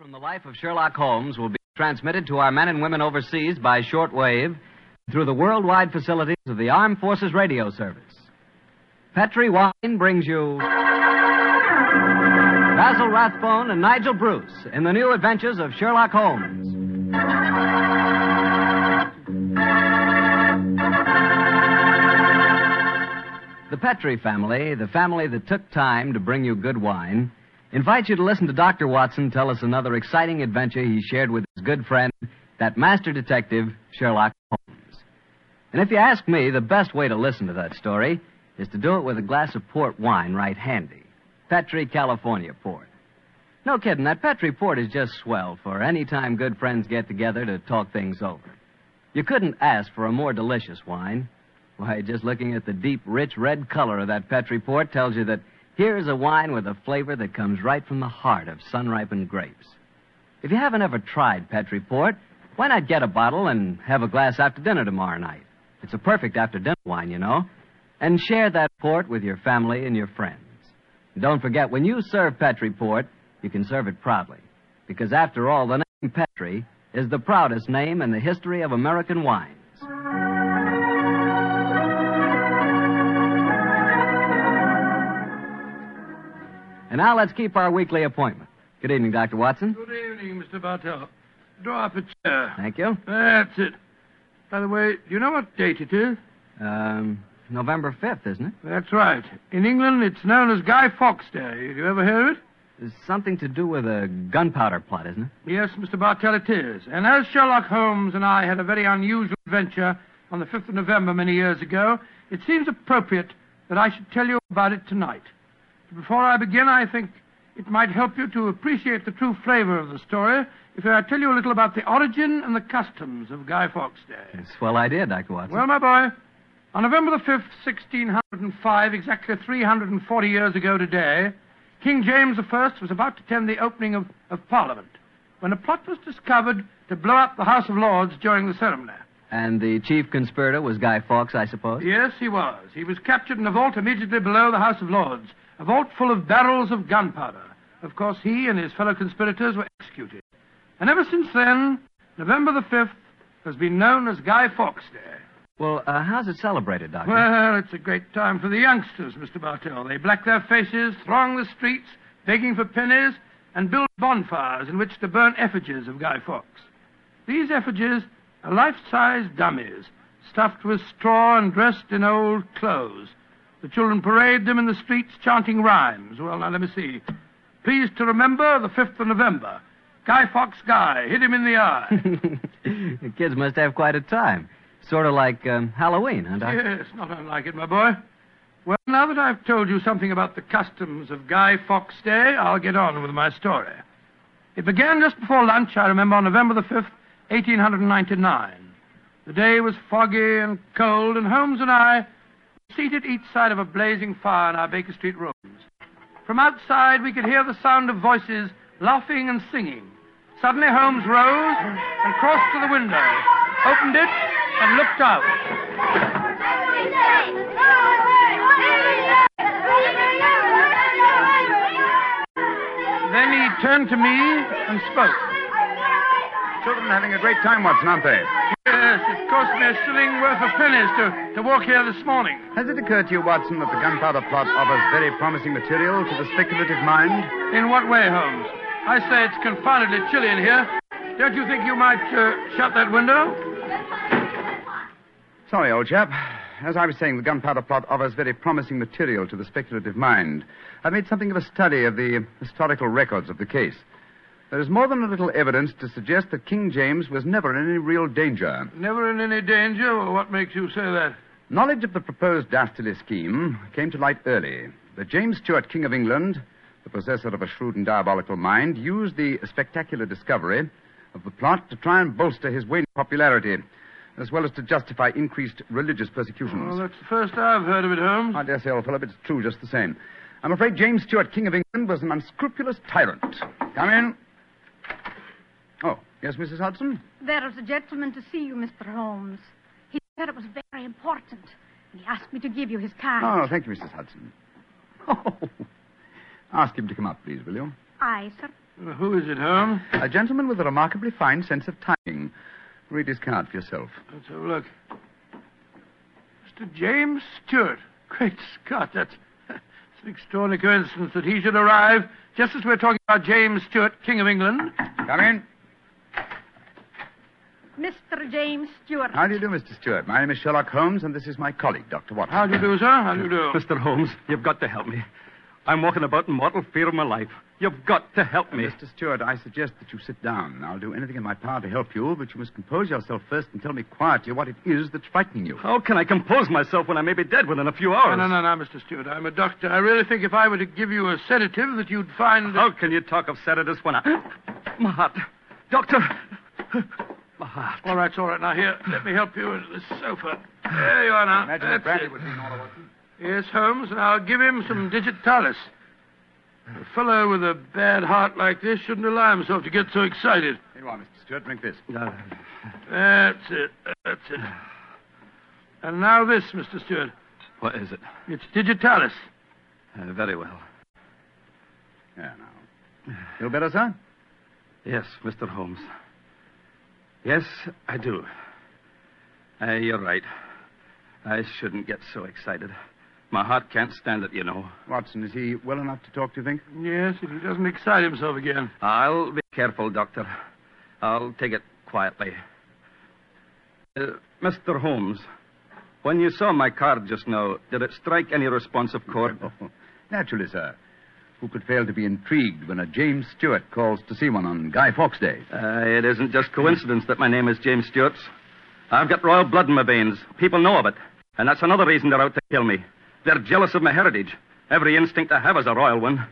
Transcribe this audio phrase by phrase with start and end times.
[0.00, 3.58] From the life of Sherlock Holmes will be transmitted to our men and women overseas
[3.58, 4.56] by shortwave
[5.12, 8.14] through the worldwide facilities of the Armed Forces Radio Service.
[9.14, 10.56] Petri Wine brings you
[12.78, 16.72] Basil Rathbone and Nigel Bruce in the new adventures of Sherlock Holmes.
[23.70, 27.32] The Petri family, the family that took time to bring you good wine,
[27.72, 28.88] invites you to listen to Dr.
[28.88, 32.12] Watson tell us another exciting adventure he shared with his good friend,
[32.58, 34.96] that master detective, Sherlock Holmes.
[35.72, 38.20] And if you ask me, the best way to listen to that story
[38.58, 41.04] is to do it with a glass of port wine right handy.
[41.48, 42.88] Petri California port.
[43.66, 47.44] No kidding, that Petri port is just swell for any time good friends get together
[47.44, 48.54] to talk things over.
[49.12, 51.28] You couldn't ask for a more delicious wine.
[51.76, 55.24] Why, just looking at the deep, rich red color of that Petri port tells you
[55.24, 55.40] that
[55.80, 59.30] Here's a wine with a flavor that comes right from the heart of sun ripened
[59.30, 59.66] grapes.
[60.42, 62.16] If you haven't ever tried Petri Port,
[62.56, 65.40] why not get a bottle and have a glass after dinner tomorrow night?
[65.82, 67.44] It's a perfect after dinner wine, you know.
[67.98, 70.44] And share that port with your family and your friends.
[71.18, 73.06] Don't forget, when you serve Petri Port,
[73.40, 74.40] you can serve it proudly.
[74.86, 79.22] Because after all, the name Petri is the proudest name in the history of American
[79.22, 79.56] wines.
[86.90, 88.50] And now let's keep our weekly appointment.
[88.82, 89.36] Good evening, Dr.
[89.36, 89.72] Watson.
[89.74, 90.60] Good evening, Mr.
[90.60, 91.08] Bartell.
[91.62, 92.52] Draw up a chair.
[92.56, 92.96] Thank you.
[93.06, 93.74] That's it.
[94.50, 96.16] By the way, do you know what date it is?
[96.60, 98.52] Um, November 5th, isn't it?
[98.64, 99.24] That's right.
[99.52, 101.68] In England, it's known as Guy Fawkes Day.
[101.68, 102.42] Did you ever hear of it?
[102.82, 105.28] It's something to do with a gunpowder plot, isn't it?
[105.52, 105.98] Yes, Mr.
[105.98, 106.82] Bartell, it is.
[106.90, 109.98] And as Sherlock Holmes and I had a very unusual adventure
[110.32, 111.98] on the 5th of November many years ago,
[112.30, 113.32] it seems appropriate
[113.68, 115.22] that I should tell you about it tonight.
[115.94, 117.10] Before I begin, I think
[117.56, 120.46] it might help you to appreciate the true flavor of the story
[120.76, 124.00] if I tell you a little about the origin and the customs of Guy Fawkes
[124.08, 124.38] Day.
[124.38, 125.32] It's a swell idea, Dr.
[125.32, 125.56] Watson.
[125.56, 126.14] Well, my boy,
[126.74, 131.32] on November the 5th, 1605, exactly 340 years ago today,
[131.82, 134.88] King James I was about to attend the opening of, of Parliament
[135.40, 138.92] when a plot was discovered to blow up the House of Lords during the ceremony.
[139.32, 141.82] And the chief conspirator was Guy Fawkes, I suppose?
[141.84, 142.64] Yes, he was.
[142.74, 145.28] He was captured in a vault immediately below the House of Lords
[145.60, 147.42] a vault full of barrels of gunpowder.
[147.82, 150.22] Of course, he and his fellow conspirators were executed.
[150.80, 151.78] And ever since then,
[152.16, 152.90] November the 5th
[153.44, 155.18] has been known as Guy Fawkes Day.
[155.58, 157.12] Well, uh, how's it celebrated, Doctor?
[157.12, 159.38] Well, it's a great time for the youngsters, Mr.
[159.38, 159.84] Bartell.
[159.84, 161.86] They black their faces, throng the streets,
[162.26, 163.14] begging for pennies,
[163.54, 166.62] and build bonfires in which to burn effigies of Guy Fawkes.
[167.26, 168.02] These effigies
[168.44, 169.84] are life-size dummies,
[170.32, 173.08] stuffed with straw and dressed in old clothes.
[173.62, 176.18] The children parade them in the streets chanting rhymes.
[176.18, 177.00] Well, now, let me see.
[177.62, 179.60] Please to remember the 5th of November.
[180.06, 181.86] Guy Fawkes Guy, hit him in the eye.
[182.64, 184.48] the kids must have quite a time.
[184.88, 186.54] Sort of like um, Halloween, huh, Doc?
[186.54, 187.92] Yes, not unlike it, my boy.
[188.64, 192.58] Well, now that I've told you something about the customs of Guy Fawkes Day, I'll
[192.58, 193.72] get on with my story.
[194.56, 196.90] It began just before lunch, I remember, on November the 5th,
[197.28, 198.74] 1899.
[199.26, 202.06] The day was foggy and cold, and Holmes and I
[202.76, 205.34] seated each side of a blazing fire in our Baker Street rooms.
[206.26, 208.50] From outside, we could hear the sound of voices
[208.80, 209.82] laughing and singing.
[210.40, 213.02] Suddenly, Holmes rose and crossed to the window,
[213.66, 214.08] opened it,
[214.60, 215.22] and looked out.
[223.12, 225.29] Then he turned to me and spoke.
[226.64, 228.20] Children are having a great time, Watson, aren't they?
[228.68, 232.36] Yes, it cost me a shilling worth of pennies to, to walk here this morning.
[232.54, 236.14] Has it occurred to you, Watson, that the gunpowder plot offers very promising material to
[236.20, 237.24] the speculative mind?
[237.56, 238.44] In what way, Holmes?
[238.84, 240.68] I say it's confoundedly chilly in here.
[241.16, 243.32] Don't you think you might uh, shut that window?
[245.48, 246.12] Sorry, old chap.
[246.62, 250.44] As I was saying, the gunpowder plot offers very promising material to the speculative mind.
[250.84, 253.76] I've made something of a study of the historical records of the case.
[254.50, 257.68] There is more than a little evidence to suggest that King James was never in
[257.68, 258.68] any real danger.
[258.74, 259.96] Never in any danger?
[259.96, 261.14] Well, what makes you say that?
[261.50, 264.66] Knowledge of the proposed dastardly scheme came to light early.
[264.96, 266.42] But James Stuart, King of England,
[266.82, 270.68] the possessor of a shrewd and diabolical mind, used the spectacular discovery
[271.14, 273.56] of the plot to try and bolster his waning popularity,
[274.18, 276.60] as well as to justify increased religious persecutions.
[276.66, 278.34] Well, that's the first I've heard of it, Holmes.
[278.34, 279.96] I dare say, old fellow, but it's true just the same.
[280.42, 283.36] I'm afraid James Stuart, King of England, was an unscrupulous tyrant.
[283.76, 284.16] Come in.
[285.82, 286.58] Oh, yes, Mrs.
[286.58, 287.00] Hudson?
[287.22, 288.86] There is a gentleman to see you, Mr.
[288.86, 289.38] Holmes.
[289.90, 291.40] He said it was very important.
[291.92, 293.24] And he asked me to give you his card.
[293.24, 293.90] Oh, thank you, Mrs.
[293.90, 294.32] Hudson.
[295.08, 295.34] Oh.
[296.52, 297.72] Ask him to come up, please, will you?
[298.00, 298.48] Aye, sir.
[298.80, 299.80] Uh, who is it, Holmes?
[299.92, 302.30] A gentleman with a remarkably fine sense of timing.
[302.90, 303.88] Read his card for yourself.
[304.12, 304.64] Let's have a look.
[306.46, 306.72] Mr.
[306.74, 307.78] James Stewart.
[308.08, 309.14] Great Scott, that's,
[310.00, 312.02] that's an extraordinary coincidence that he should arrive
[312.36, 314.72] just as we're talking about James Stuart, King of England.
[315.06, 315.42] Come in.
[317.78, 318.30] Mr.
[318.30, 319.10] James Stewart.
[319.12, 319.74] How do you do, Mr.
[319.80, 320.06] Stewart?
[320.06, 322.14] My name is Sherlock Holmes, and this is my colleague, Dr.
[322.14, 322.34] Watson.
[322.34, 322.84] How do you do, sir?
[322.84, 323.52] How do you do?
[323.54, 323.78] Mr.
[323.78, 325.02] Holmes, you've got to help me.
[325.70, 327.28] I'm walking about in mortal fear of my life.
[327.60, 328.64] You've got to help me.
[328.64, 328.90] Mr.
[328.96, 330.64] Stewart, I suggest that you sit down.
[330.64, 333.46] I'll do anything in my power to help you, but you must compose yourself first
[333.52, 335.56] and tell me quietly what it is that's frightening you.
[335.58, 338.18] How can I compose myself when I may be dead within a few hours?
[338.18, 338.84] no, no, no, Mr.
[338.84, 339.06] Stewart.
[339.06, 339.68] I'm a doctor.
[339.68, 342.52] I really think if I were to give you a sedative that you'd find...
[342.56, 344.02] How can you talk of sedatives when I...
[344.80, 345.16] My heart.
[345.70, 346.00] Doctor.
[347.38, 347.78] My heart.
[347.84, 348.40] All right, it's all right.
[348.40, 350.36] Now, here, let me help you into the sofa.
[350.64, 351.44] There you are now.
[351.44, 352.10] Imagine That's if Brandy it.
[352.10, 352.89] was in order, Watson.
[353.20, 355.56] Yes, Holmes, and I'll give him some digitalis.
[356.68, 360.58] A fellow with a bad heart like this shouldn't allow himself to get so excited.
[360.72, 361.24] Here you are, Mr.
[361.24, 361.44] Stewart.
[361.44, 361.76] Drink this.
[362.90, 363.70] That's it.
[364.04, 364.40] That's it.
[365.82, 366.84] And now this, Mr.
[366.84, 367.10] Stewart.
[367.60, 368.00] what is it?
[368.28, 369.12] It's digitalis.
[370.00, 370.58] Uh, very well.
[372.16, 373.14] Yeah, now.
[373.38, 373.94] Feel better, sir?
[374.84, 375.48] Yes, Mr.
[375.48, 375.78] Holmes.
[377.24, 377.42] Yes,
[377.88, 378.24] I do.
[379.60, 380.22] Uh, you're right.
[381.24, 382.70] I shouldn't get so excited.
[383.32, 384.64] My heart can't stand it, you know.
[384.88, 386.60] Watson, is he well enough to talk, do you think?
[386.82, 388.70] Yes, if he doesn't excite himself again.
[388.82, 390.26] I'll be careful, Doctor.
[391.00, 392.32] I'll take it quietly.
[393.96, 394.06] Uh,
[394.42, 394.80] Mr.
[394.80, 395.20] Holmes,
[396.02, 399.38] when you saw my card just now, did it strike any responsive chord?
[399.60, 399.70] Oh,
[400.10, 400.74] naturally, sir.
[401.40, 404.70] Who could fail to be intrigued when a James Stewart calls to see one on
[404.70, 405.38] Guy Fawkes Day?
[405.52, 408.12] Uh, it isn't just coincidence that my name is James Stewart.
[408.90, 410.18] I've got royal blood in my veins.
[410.38, 410.94] People know of it.
[411.38, 412.78] And that's another reason they're out to kill me.
[413.24, 414.34] They're jealous of my heritage.
[414.70, 416.26] Every instinct I have is a royal one.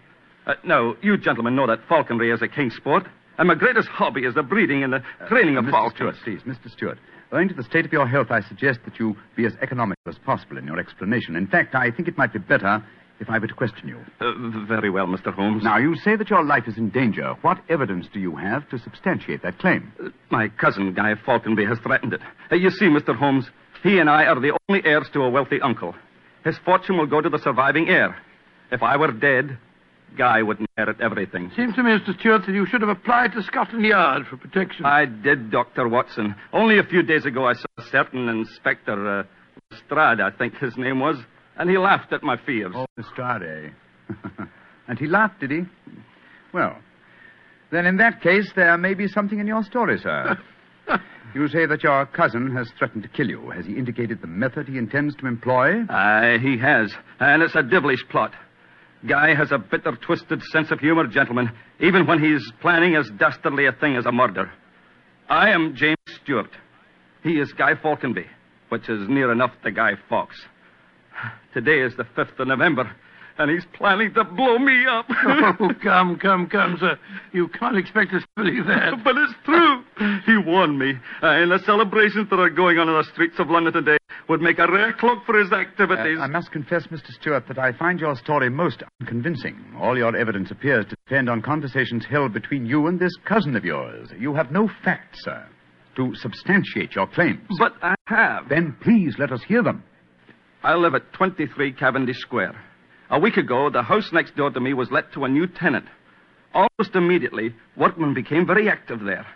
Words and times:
Uh, 0.46 0.55
now, 0.64 0.94
you 1.02 1.17
gentlemen 1.19 1.55
know 1.56 1.67
that 1.67 1.81
falconry 1.88 2.31
is 2.31 2.40
a 2.43 2.49
king's 2.49 2.75
sport. 2.76 3.06
And 3.38 3.46
my 3.49 3.55
greatest 3.55 3.88
hobby 3.88 4.25
is 4.25 4.35
the 4.35 4.43
breeding 4.43 4.82
and 4.82 4.93
the 4.93 5.02
training 5.29 5.56
of 5.56 5.64
Uh, 5.64 5.69
Mr. 5.69 5.70
falcons. 5.70 5.94
Stewart, 5.96 6.17
please, 6.25 6.40
Mr. 6.43 6.70
Stewart. 6.70 6.99
Owing 7.31 7.49
to 7.49 7.55
the 7.55 7.62
state 7.62 7.85
of 7.85 7.93
your 7.93 8.06
health, 8.06 8.29
I 8.31 8.40
suggest 8.40 8.81
that 8.85 8.99
you 8.99 9.17
be 9.37 9.44
as 9.44 9.52
economical 9.61 10.02
as 10.08 10.19
possible 10.19 10.56
in 10.56 10.67
your 10.67 10.79
explanation. 10.79 11.37
In 11.37 11.46
fact, 11.46 11.75
I 11.75 11.90
think 11.90 12.08
it 12.08 12.17
might 12.17 12.32
be 12.32 12.38
better 12.38 12.82
if 13.20 13.29
I 13.29 13.38
were 13.38 13.46
to 13.46 13.55
question 13.55 13.87
you. 13.88 13.99
Uh, 14.20 14.32
very 14.67 14.88
well, 14.90 15.06
Mr. 15.06 15.32
Holmes. 15.32 15.62
Now, 15.62 15.76
you 15.76 15.94
say 15.96 16.17
that 16.17 16.31
your 16.31 16.43
life 16.43 16.64
is 16.67 16.79
in 16.79 16.88
danger. 16.88 17.35
What 17.43 17.58
evidence 17.69 18.06
do 18.12 18.19
you 18.19 18.35
have 18.37 18.69
to 18.70 18.79
substantiate 18.79 19.43
that 19.43 19.58
claim? 19.58 19.93
Uh, 20.02 20.08
My 20.31 20.49
cousin, 20.49 20.94
Guy 20.94 21.14
Falconby, 21.17 21.64
has 21.67 21.79
threatened 21.81 22.14
it. 22.14 22.20
Uh, 22.50 22.56
you 22.56 22.70
see, 22.70 22.87
Mr. 22.87 23.14
Holmes, 23.14 23.50
he 23.82 23.99
and 23.99 24.08
I 24.08 24.25
are 24.25 24.40
the 24.40 24.56
only 24.69 24.85
heirs 24.87 25.08
to 25.12 25.23
a 25.23 25.29
wealthy 25.31 25.61
uncle. 25.61 25.94
His 26.44 26.56
fortune 26.64 26.96
will 26.96 27.06
go 27.06 27.20
to 27.20 27.29
the 27.29 27.38
surviving 27.38 27.88
heir. 27.88 28.17
If 28.70 28.82
I 28.82 28.96
were 28.96 29.12
dead, 29.12 29.58
Guy 30.17 30.43
would 30.43 30.58
inherit 30.61 31.00
everything. 31.00 31.50
Seems 31.55 31.75
to 31.75 31.82
me, 31.82 31.90
Mr. 31.90 32.19
Stewart, 32.19 32.43
that 32.46 32.52
you 32.52 32.67
should 32.67 32.81
have 32.81 32.88
applied 32.88 33.33
to 33.33 33.42
Scotland 33.42 33.85
Yard 33.85 34.26
for 34.28 34.37
protection. 34.37 34.87
I 34.87 35.04
did, 35.04 35.50
Dr. 35.50 35.88
Watson. 35.88 36.35
Only 36.52 36.78
a 36.78 36.83
few 36.83 37.02
days 37.02 37.26
ago, 37.26 37.47
I 37.47 37.52
saw 37.52 37.66
a 37.78 37.83
certain 37.90 38.28
Inspector 38.28 39.21
uh, 39.21 39.25
Lestrade, 39.71 40.21
I 40.21 40.30
think 40.30 40.57
his 40.57 40.76
name 40.76 41.00
was, 41.00 41.16
and 41.59 41.68
he 41.68 41.76
laughed 41.76 42.12
at 42.12 42.23
my 42.23 42.37
fears. 42.47 42.73
Oh, 42.75 42.87
Lestrade. 42.97 43.75
and 44.88 44.99
he 44.99 45.07
laughed, 45.07 45.40
did 45.40 45.50
he? 45.50 45.62
Well, 46.54 46.78
then 47.71 47.85
in 47.85 47.99
that 47.99 48.23
case, 48.23 48.50
there 48.57 48.78
may 48.78 48.95
be 48.95 49.09
something 49.09 49.38
in 49.38 49.47
your 49.47 49.62
story, 49.62 49.99
sir. 49.99 50.38
you 51.35 51.49
say 51.49 51.66
that 51.66 51.82
your 51.82 52.06
cousin 52.06 52.54
has 52.56 52.70
threatened 52.78 53.02
to 53.02 53.08
kill 53.08 53.28
you. 53.28 53.50
Has 53.50 53.66
he 53.66 53.76
indicated 53.76 54.20
the 54.20 54.26
method 54.26 54.68
he 54.68 54.78
intends 54.78 55.14
to 55.16 55.26
employ? 55.26 55.85
Aye, 55.88 56.38
he 56.40 56.58
has. 56.58 56.92
And 57.20 57.42
it's 57.42 57.54
a 57.54 57.62
devilish 57.62 58.04
plot. 58.08 58.32
Guy 59.06 59.35
has 59.35 59.52
a 59.52 59.58
bitter, 59.58 59.92
twisted 59.97 60.42
sense 60.50 60.70
of 60.70 60.80
humor, 60.80 61.06
gentlemen, 61.06 61.50
even 61.80 62.06
when 62.06 62.23
he's 62.23 62.50
planning 62.61 62.97
as 62.97 63.08
dastardly 63.16 63.66
a 63.66 63.73
thing 63.73 63.97
as 63.97 64.06
a 64.06 64.12
murder. 64.12 64.50
I 65.28 65.50
am 65.50 65.76
James 65.76 65.97
Stewart. 66.23 66.50
He 67.23 67.38
is 67.38 67.52
Guy 67.52 67.75
Falconby, 67.75 68.26
which 68.70 68.88
is 68.88 69.08
near 69.08 69.30
enough 69.30 69.52
to 69.62 69.70
Guy 69.70 69.92
Fawkes. 70.08 70.40
Today 71.52 71.80
is 71.80 71.94
the 71.97 72.04
5th 72.04 72.38
of 72.40 72.49
November, 72.49 72.90
and 73.38 73.50
he's 73.50 73.64
planning 73.75 74.14
to 74.14 74.25
blow 74.25 74.58
me 74.58 74.87
up. 74.87 75.06
oh, 75.11 75.70
come, 75.82 76.18
come, 76.18 76.49
come, 76.49 76.76
sir. 76.80 76.99
You 77.32 77.49
can't 77.49 77.76
expect 77.76 78.12
us 78.14 78.23
to 78.23 78.28
believe 78.42 78.66
that. 78.66 79.04
But 79.04 79.16
it's 79.16 79.35
true. 79.44 79.77
He 80.26 80.37
warned 80.37 80.78
me. 80.78 80.93
Uh, 81.23 81.26
and 81.26 81.50
the 81.50 81.59
celebrations 81.64 82.28
that 82.31 82.38
are 82.38 82.50
going 82.50 82.78
on 82.78 82.88
in 82.88 82.95
the 82.95 83.05
streets 83.12 83.38
of 83.38 83.50
London 83.50 83.73
today 83.73 83.97
would 84.28 84.40
make 84.40 84.59
a 84.59 84.71
rare 84.71 84.93
cloak 84.93 85.25
for 85.25 85.38
his 85.38 85.52
activities. 85.52 86.19
Uh, 86.19 86.23
I 86.23 86.26
must 86.26 86.52
confess, 86.52 86.87
Mr. 86.88 87.11
Stewart, 87.21 87.49
that 87.49 87.59
I 87.59 87.73
find 87.73 87.99
your 87.99 88.14
story 88.14 88.50
most 88.50 88.83
unconvincing. 89.00 89.57
All 89.81 89.97
your 89.97 90.14
evidence 90.14 90.50
appears 90.50 90.85
to 90.87 90.97
depend 91.07 91.31
on 91.31 91.43
conversations 91.43 92.05
held 92.05 92.33
between 92.33 92.67
you 92.67 92.87
and 92.87 93.00
this 93.00 93.17
cousin 93.25 93.57
of 93.57 93.64
yours. 93.64 94.09
You 94.19 94.35
have 94.35 94.52
no 94.52 94.69
facts, 94.85 95.25
sir, 95.25 95.47
to 95.97 96.14
substantiate 96.14 96.95
your 96.95 97.07
claims. 97.07 97.40
But 97.59 97.75
I 97.83 97.95
have. 98.07 98.49
Then 98.49 98.76
please 98.83 99.14
let 99.19 99.33
us 99.33 99.40
hear 99.47 99.62
them. 99.62 99.83
I 100.62 100.75
live 100.75 100.95
at 100.95 101.12
23 101.12 101.73
Cavendish 101.73 102.19
Square. 102.19 102.61
A 103.11 103.19
week 103.19 103.38
ago, 103.38 103.71
the 103.71 103.83
house 103.83 104.11
next 104.12 104.37
door 104.37 104.50
to 104.50 104.61
me 104.61 104.75
was 104.75 104.90
let 104.90 105.12
to 105.14 105.25
a 105.25 105.28
new 105.28 105.47
tenant. 105.47 105.87
Almost 106.52 106.95
immediately, 106.95 107.55
workmen 107.76 108.12
became 108.12 108.47
very 108.47 108.69
active 108.69 109.00
there. 109.00 109.26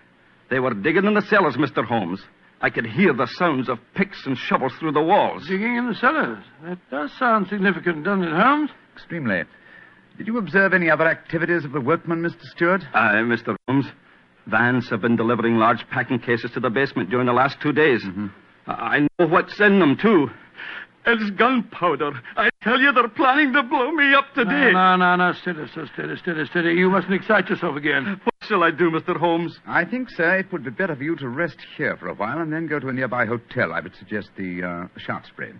They 0.52 0.60
were 0.60 0.74
digging 0.74 1.06
in 1.06 1.14
the 1.14 1.22
cellars, 1.22 1.56
Mr. 1.56 1.82
Holmes. 1.82 2.20
I 2.60 2.68
could 2.68 2.84
hear 2.84 3.14
the 3.14 3.26
sounds 3.26 3.70
of 3.70 3.78
picks 3.94 4.26
and 4.26 4.36
shovels 4.36 4.74
through 4.78 4.92
the 4.92 5.00
walls. 5.00 5.48
Digging 5.48 5.76
in 5.76 5.88
the 5.88 5.94
cellars. 5.94 6.44
That 6.62 6.78
does 6.90 7.10
sound 7.18 7.46
significant, 7.48 8.04
doesn't 8.04 8.22
it, 8.22 8.38
Holmes? 8.38 8.68
Extremely. 8.92 9.44
Did 10.18 10.26
you 10.26 10.36
observe 10.36 10.74
any 10.74 10.90
other 10.90 11.08
activities 11.08 11.64
of 11.64 11.72
the 11.72 11.80
workmen, 11.80 12.20
Mr. 12.22 12.42
Stewart? 12.54 12.82
Aye, 12.92 13.22
Mr. 13.24 13.56
Holmes. 13.66 13.86
Vans 14.46 14.90
have 14.90 15.00
been 15.00 15.16
delivering 15.16 15.56
large 15.56 15.88
packing 15.88 16.18
cases 16.18 16.50
to 16.50 16.60
the 16.60 16.68
basement 16.68 17.08
during 17.08 17.24
the 17.24 17.32
last 17.32 17.56
two 17.62 17.72
days. 17.72 18.04
Mm-hmm. 18.04 18.26
I 18.66 18.72
I 18.72 18.98
know 19.18 19.28
what's 19.28 19.58
in 19.58 19.80
them, 19.80 19.96
too. 19.96 20.28
It's 21.04 21.30
gunpowder. 21.36 22.12
I 22.36 22.50
tell 22.62 22.78
you, 22.78 22.92
they're 22.92 23.08
planning 23.08 23.52
to 23.54 23.62
blow 23.62 23.90
me 23.90 24.14
up 24.14 24.32
today. 24.34 24.70
No, 24.72 24.96
no, 24.96 25.16
no, 25.16 25.16
no. 25.16 25.32
Steady, 25.32 25.66
sir, 25.74 25.88
steady, 25.94 26.16
steady, 26.16 26.44
steady. 26.46 26.74
You 26.74 26.90
mustn't 26.90 27.12
excite 27.12 27.48
yourself 27.48 27.76
again. 27.76 28.20
What 28.22 28.34
shall 28.42 28.62
I 28.62 28.70
do, 28.70 28.90
Mr. 28.90 29.16
Holmes? 29.16 29.58
I 29.66 29.84
think, 29.84 30.10
sir, 30.10 30.38
it 30.38 30.52
would 30.52 30.64
be 30.64 30.70
better 30.70 30.94
for 30.94 31.02
you 31.02 31.16
to 31.16 31.28
rest 31.28 31.56
here 31.76 31.96
for 31.96 32.08
a 32.08 32.14
while 32.14 32.38
and 32.38 32.52
then 32.52 32.68
go 32.68 32.78
to 32.78 32.88
a 32.88 32.92
nearby 32.92 33.26
hotel. 33.26 33.72
I 33.72 33.80
would 33.80 33.96
suggest 33.96 34.30
the 34.36 34.62
uh, 34.62 34.98
Shaftesbury. 34.98 35.54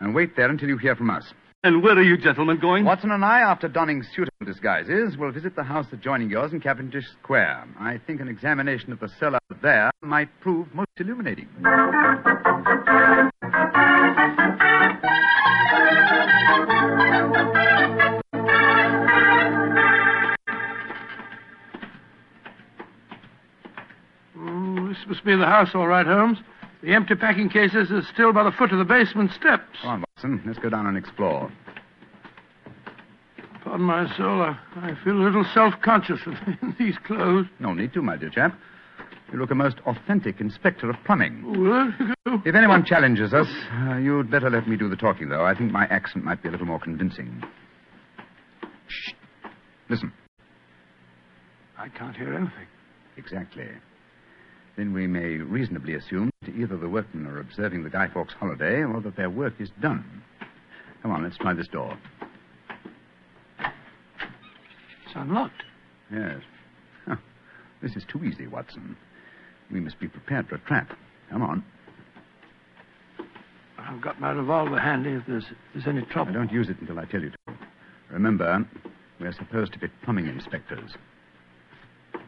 And 0.00 0.14
wait 0.14 0.36
there 0.36 0.50
until 0.50 0.68
you 0.68 0.76
hear 0.76 0.94
from 0.96 1.10
us. 1.10 1.24
And 1.64 1.80
where 1.80 1.96
are 1.96 2.02
you 2.02 2.16
gentlemen 2.16 2.58
going? 2.58 2.84
Watson 2.84 3.12
and 3.12 3.24
I, 3.24 3.38
after 3.38 3.68
donning 3.68 4.02
suitable 4.02 4.44
disguises, 4.44 5.16
will 5.16 5.30
visit 5.30 5.54
the 5.54 5.62
house 5.62 5.86
adjoining 5.92 6.28
yours 6.28 6.52
in 6.52 6.58
Cavendish 6.58 7.04
Square. 7.22 7.68
I 7.78 8.00
think 8.04 8.20
an 8.20 8.26
examination 8.26 8.90
of 8.90 8.98
the 8.98 9.08
cellar 9.20 9.38
there 9.62 9.92
might 10.00 10.28
prove 10.40 10.74
most 10.74 10.90
illuminating. 10.98 11.48
This 24.88 25.06
must 25.06 25.24
be 25.24 25.36
the 25.36 25.46
house, 25.46 25.70
all 25.74 25.86
right, 25.86 26.06
Holmes. 26.06 26.38
The 26.82 26.94
empty 26.94 27.14
packing 27.14 27.48
cases 27.48 27.90
are 27.92 28.02
still 28.12 28.32
by 28.32 28.42
the 28.42 28.50
foot 28.50 28.72
of 28.72 28.78
the 28.78 28.84
basement 28.84 29.30
steps. 29.32 29.78
Come 29.82 29.90
on, 29.90 30.04
Watson. 30.16 30.42
Let's 30.44 30.58
go 30.58 30.68
down 30.68 30.86
and 30.86 30.96
explore. 30.96 31.50
Pardon 33.62 33.86
my 33.86 34.06
soul, 34.16 34.42
I, 34.42 34.58
I 34.76 34.96
feel 35.04 35.14
a 35.14 35.22
little 35.22 35.44
self-conscious 35.54 36.20
in 36.26 36.74
these 36.78 36.96
clothes. 37.06 37.46
No 37.60 37.72
need 37.72 37.92
to, 37.92 38.02
my 38.02 38.16
dear 38.16 38.30
chap. 38.30 38.58
You 39.32 39.38
look 39.38 39.52
a 39.52 39.54
most 39.54 39.76
authentic 39.86 40.40
inspector 40.40 40.90
of 40.90 40.96
plumbing. 41.06 41.42
Well, 41.46 41.92
there 41.98 42.08
you 42.08 42.14
go. 42.26 42.42
If 42.44 42.54
anyone 42.56 42.84
challenges 42.84 43.32
us, 43.32 43.46
uh, 43.72 43.96
you'd 43.96 44.30
better 44.30 44.50
let 44.50 44.68
me 44.68 44.76
do 44.76 44.88
the 44.90 44.96
talking, 44.96 45.28
though. 45.28 45.44
I 45.44 45.54
think 45.54 45.70
my 45.70 45.86
accent 45.86 46.24
might 46.24 46.42
be 46.42 46.48
a 46.48 46.52
little 46.52 46.66
more 46.66 46.80
convincing. 46.80 47.42
Shh. 48.88 49.12
Listen. 49.88 50.12
I 51.78 51.88
can't 51.88 52.16
hear 52.16 52.34
anything. 52.34 52.66
Exactly. 53.16 53.68
Then 54.76 54.92
we 54.92 55.06
may 55.06 55.36
reasonably 55.36 55.94
assume 55.94 56.30
that 56.42 56.56
either 56.56 56.76
the 56.76 56.88
workmen 56.88 57.26
are 57.26 57.40
observing 57.40 57.84
the 57.84 57.90
Guy 57.90 58.08
Fawkes 58.08 58.34
holiday 58.38 58.82
or 58.82 59.00
that 59.02 59.16
their 59.16 59.30
work 59.30 59.54
is 59.60 59.68
done. 59.80 60.22
Come 61.02 61.10
on, 61.10 61.22
let's 61.22 61.36
try 61.36 61.52
this 61.52 61.68
door. 61.68 61.96
It's 63.60 65.14
unlocked. 65.14 65.62
Yes. 66.12 66.40
Huh. 67.06 67.16
This 67.82 67.96
is 67.96 68.04
too 68.10 68.24
easy, 68.24 68.46
Watson. 68.46 68.96
We 69.70 69.80
must 69.80 69.98
be 70.00 70.08
prepared 70.08 70.48
for 70.48 70.54
a 70.54 70.60
trap. 70.60 70.96
Come 71.30 71.42
on. 71.42 71.64
I've 73.78 74.00
got 74.00 74.20
my 74.20 74.30
revolver 74.30 74.78
handy 74.78 75.10
if 75.10 75.22
there's, 75.26 75.44
if 75.44 75.56
there's 75.74 75.86
any 75.86 76.06
I 76.08 76.12
trouble. 76.12 76.32
don't 76.32 76.52
use 76.52 76.68
it 76.68 76.80
until 76.80 76.98
I 76.98 77.04
tell 77.04 77.20
you 77.20 77.30
to. 77.30 77.36
Remember, 78.10 78.66
we're 79.20 79.32
supposed 79.32 79.72
to 79.72 79.78
be 79.78 79.88
plumbing 80.04 80.28
inspectors. 80.28 80.92
It's 82.14 82.22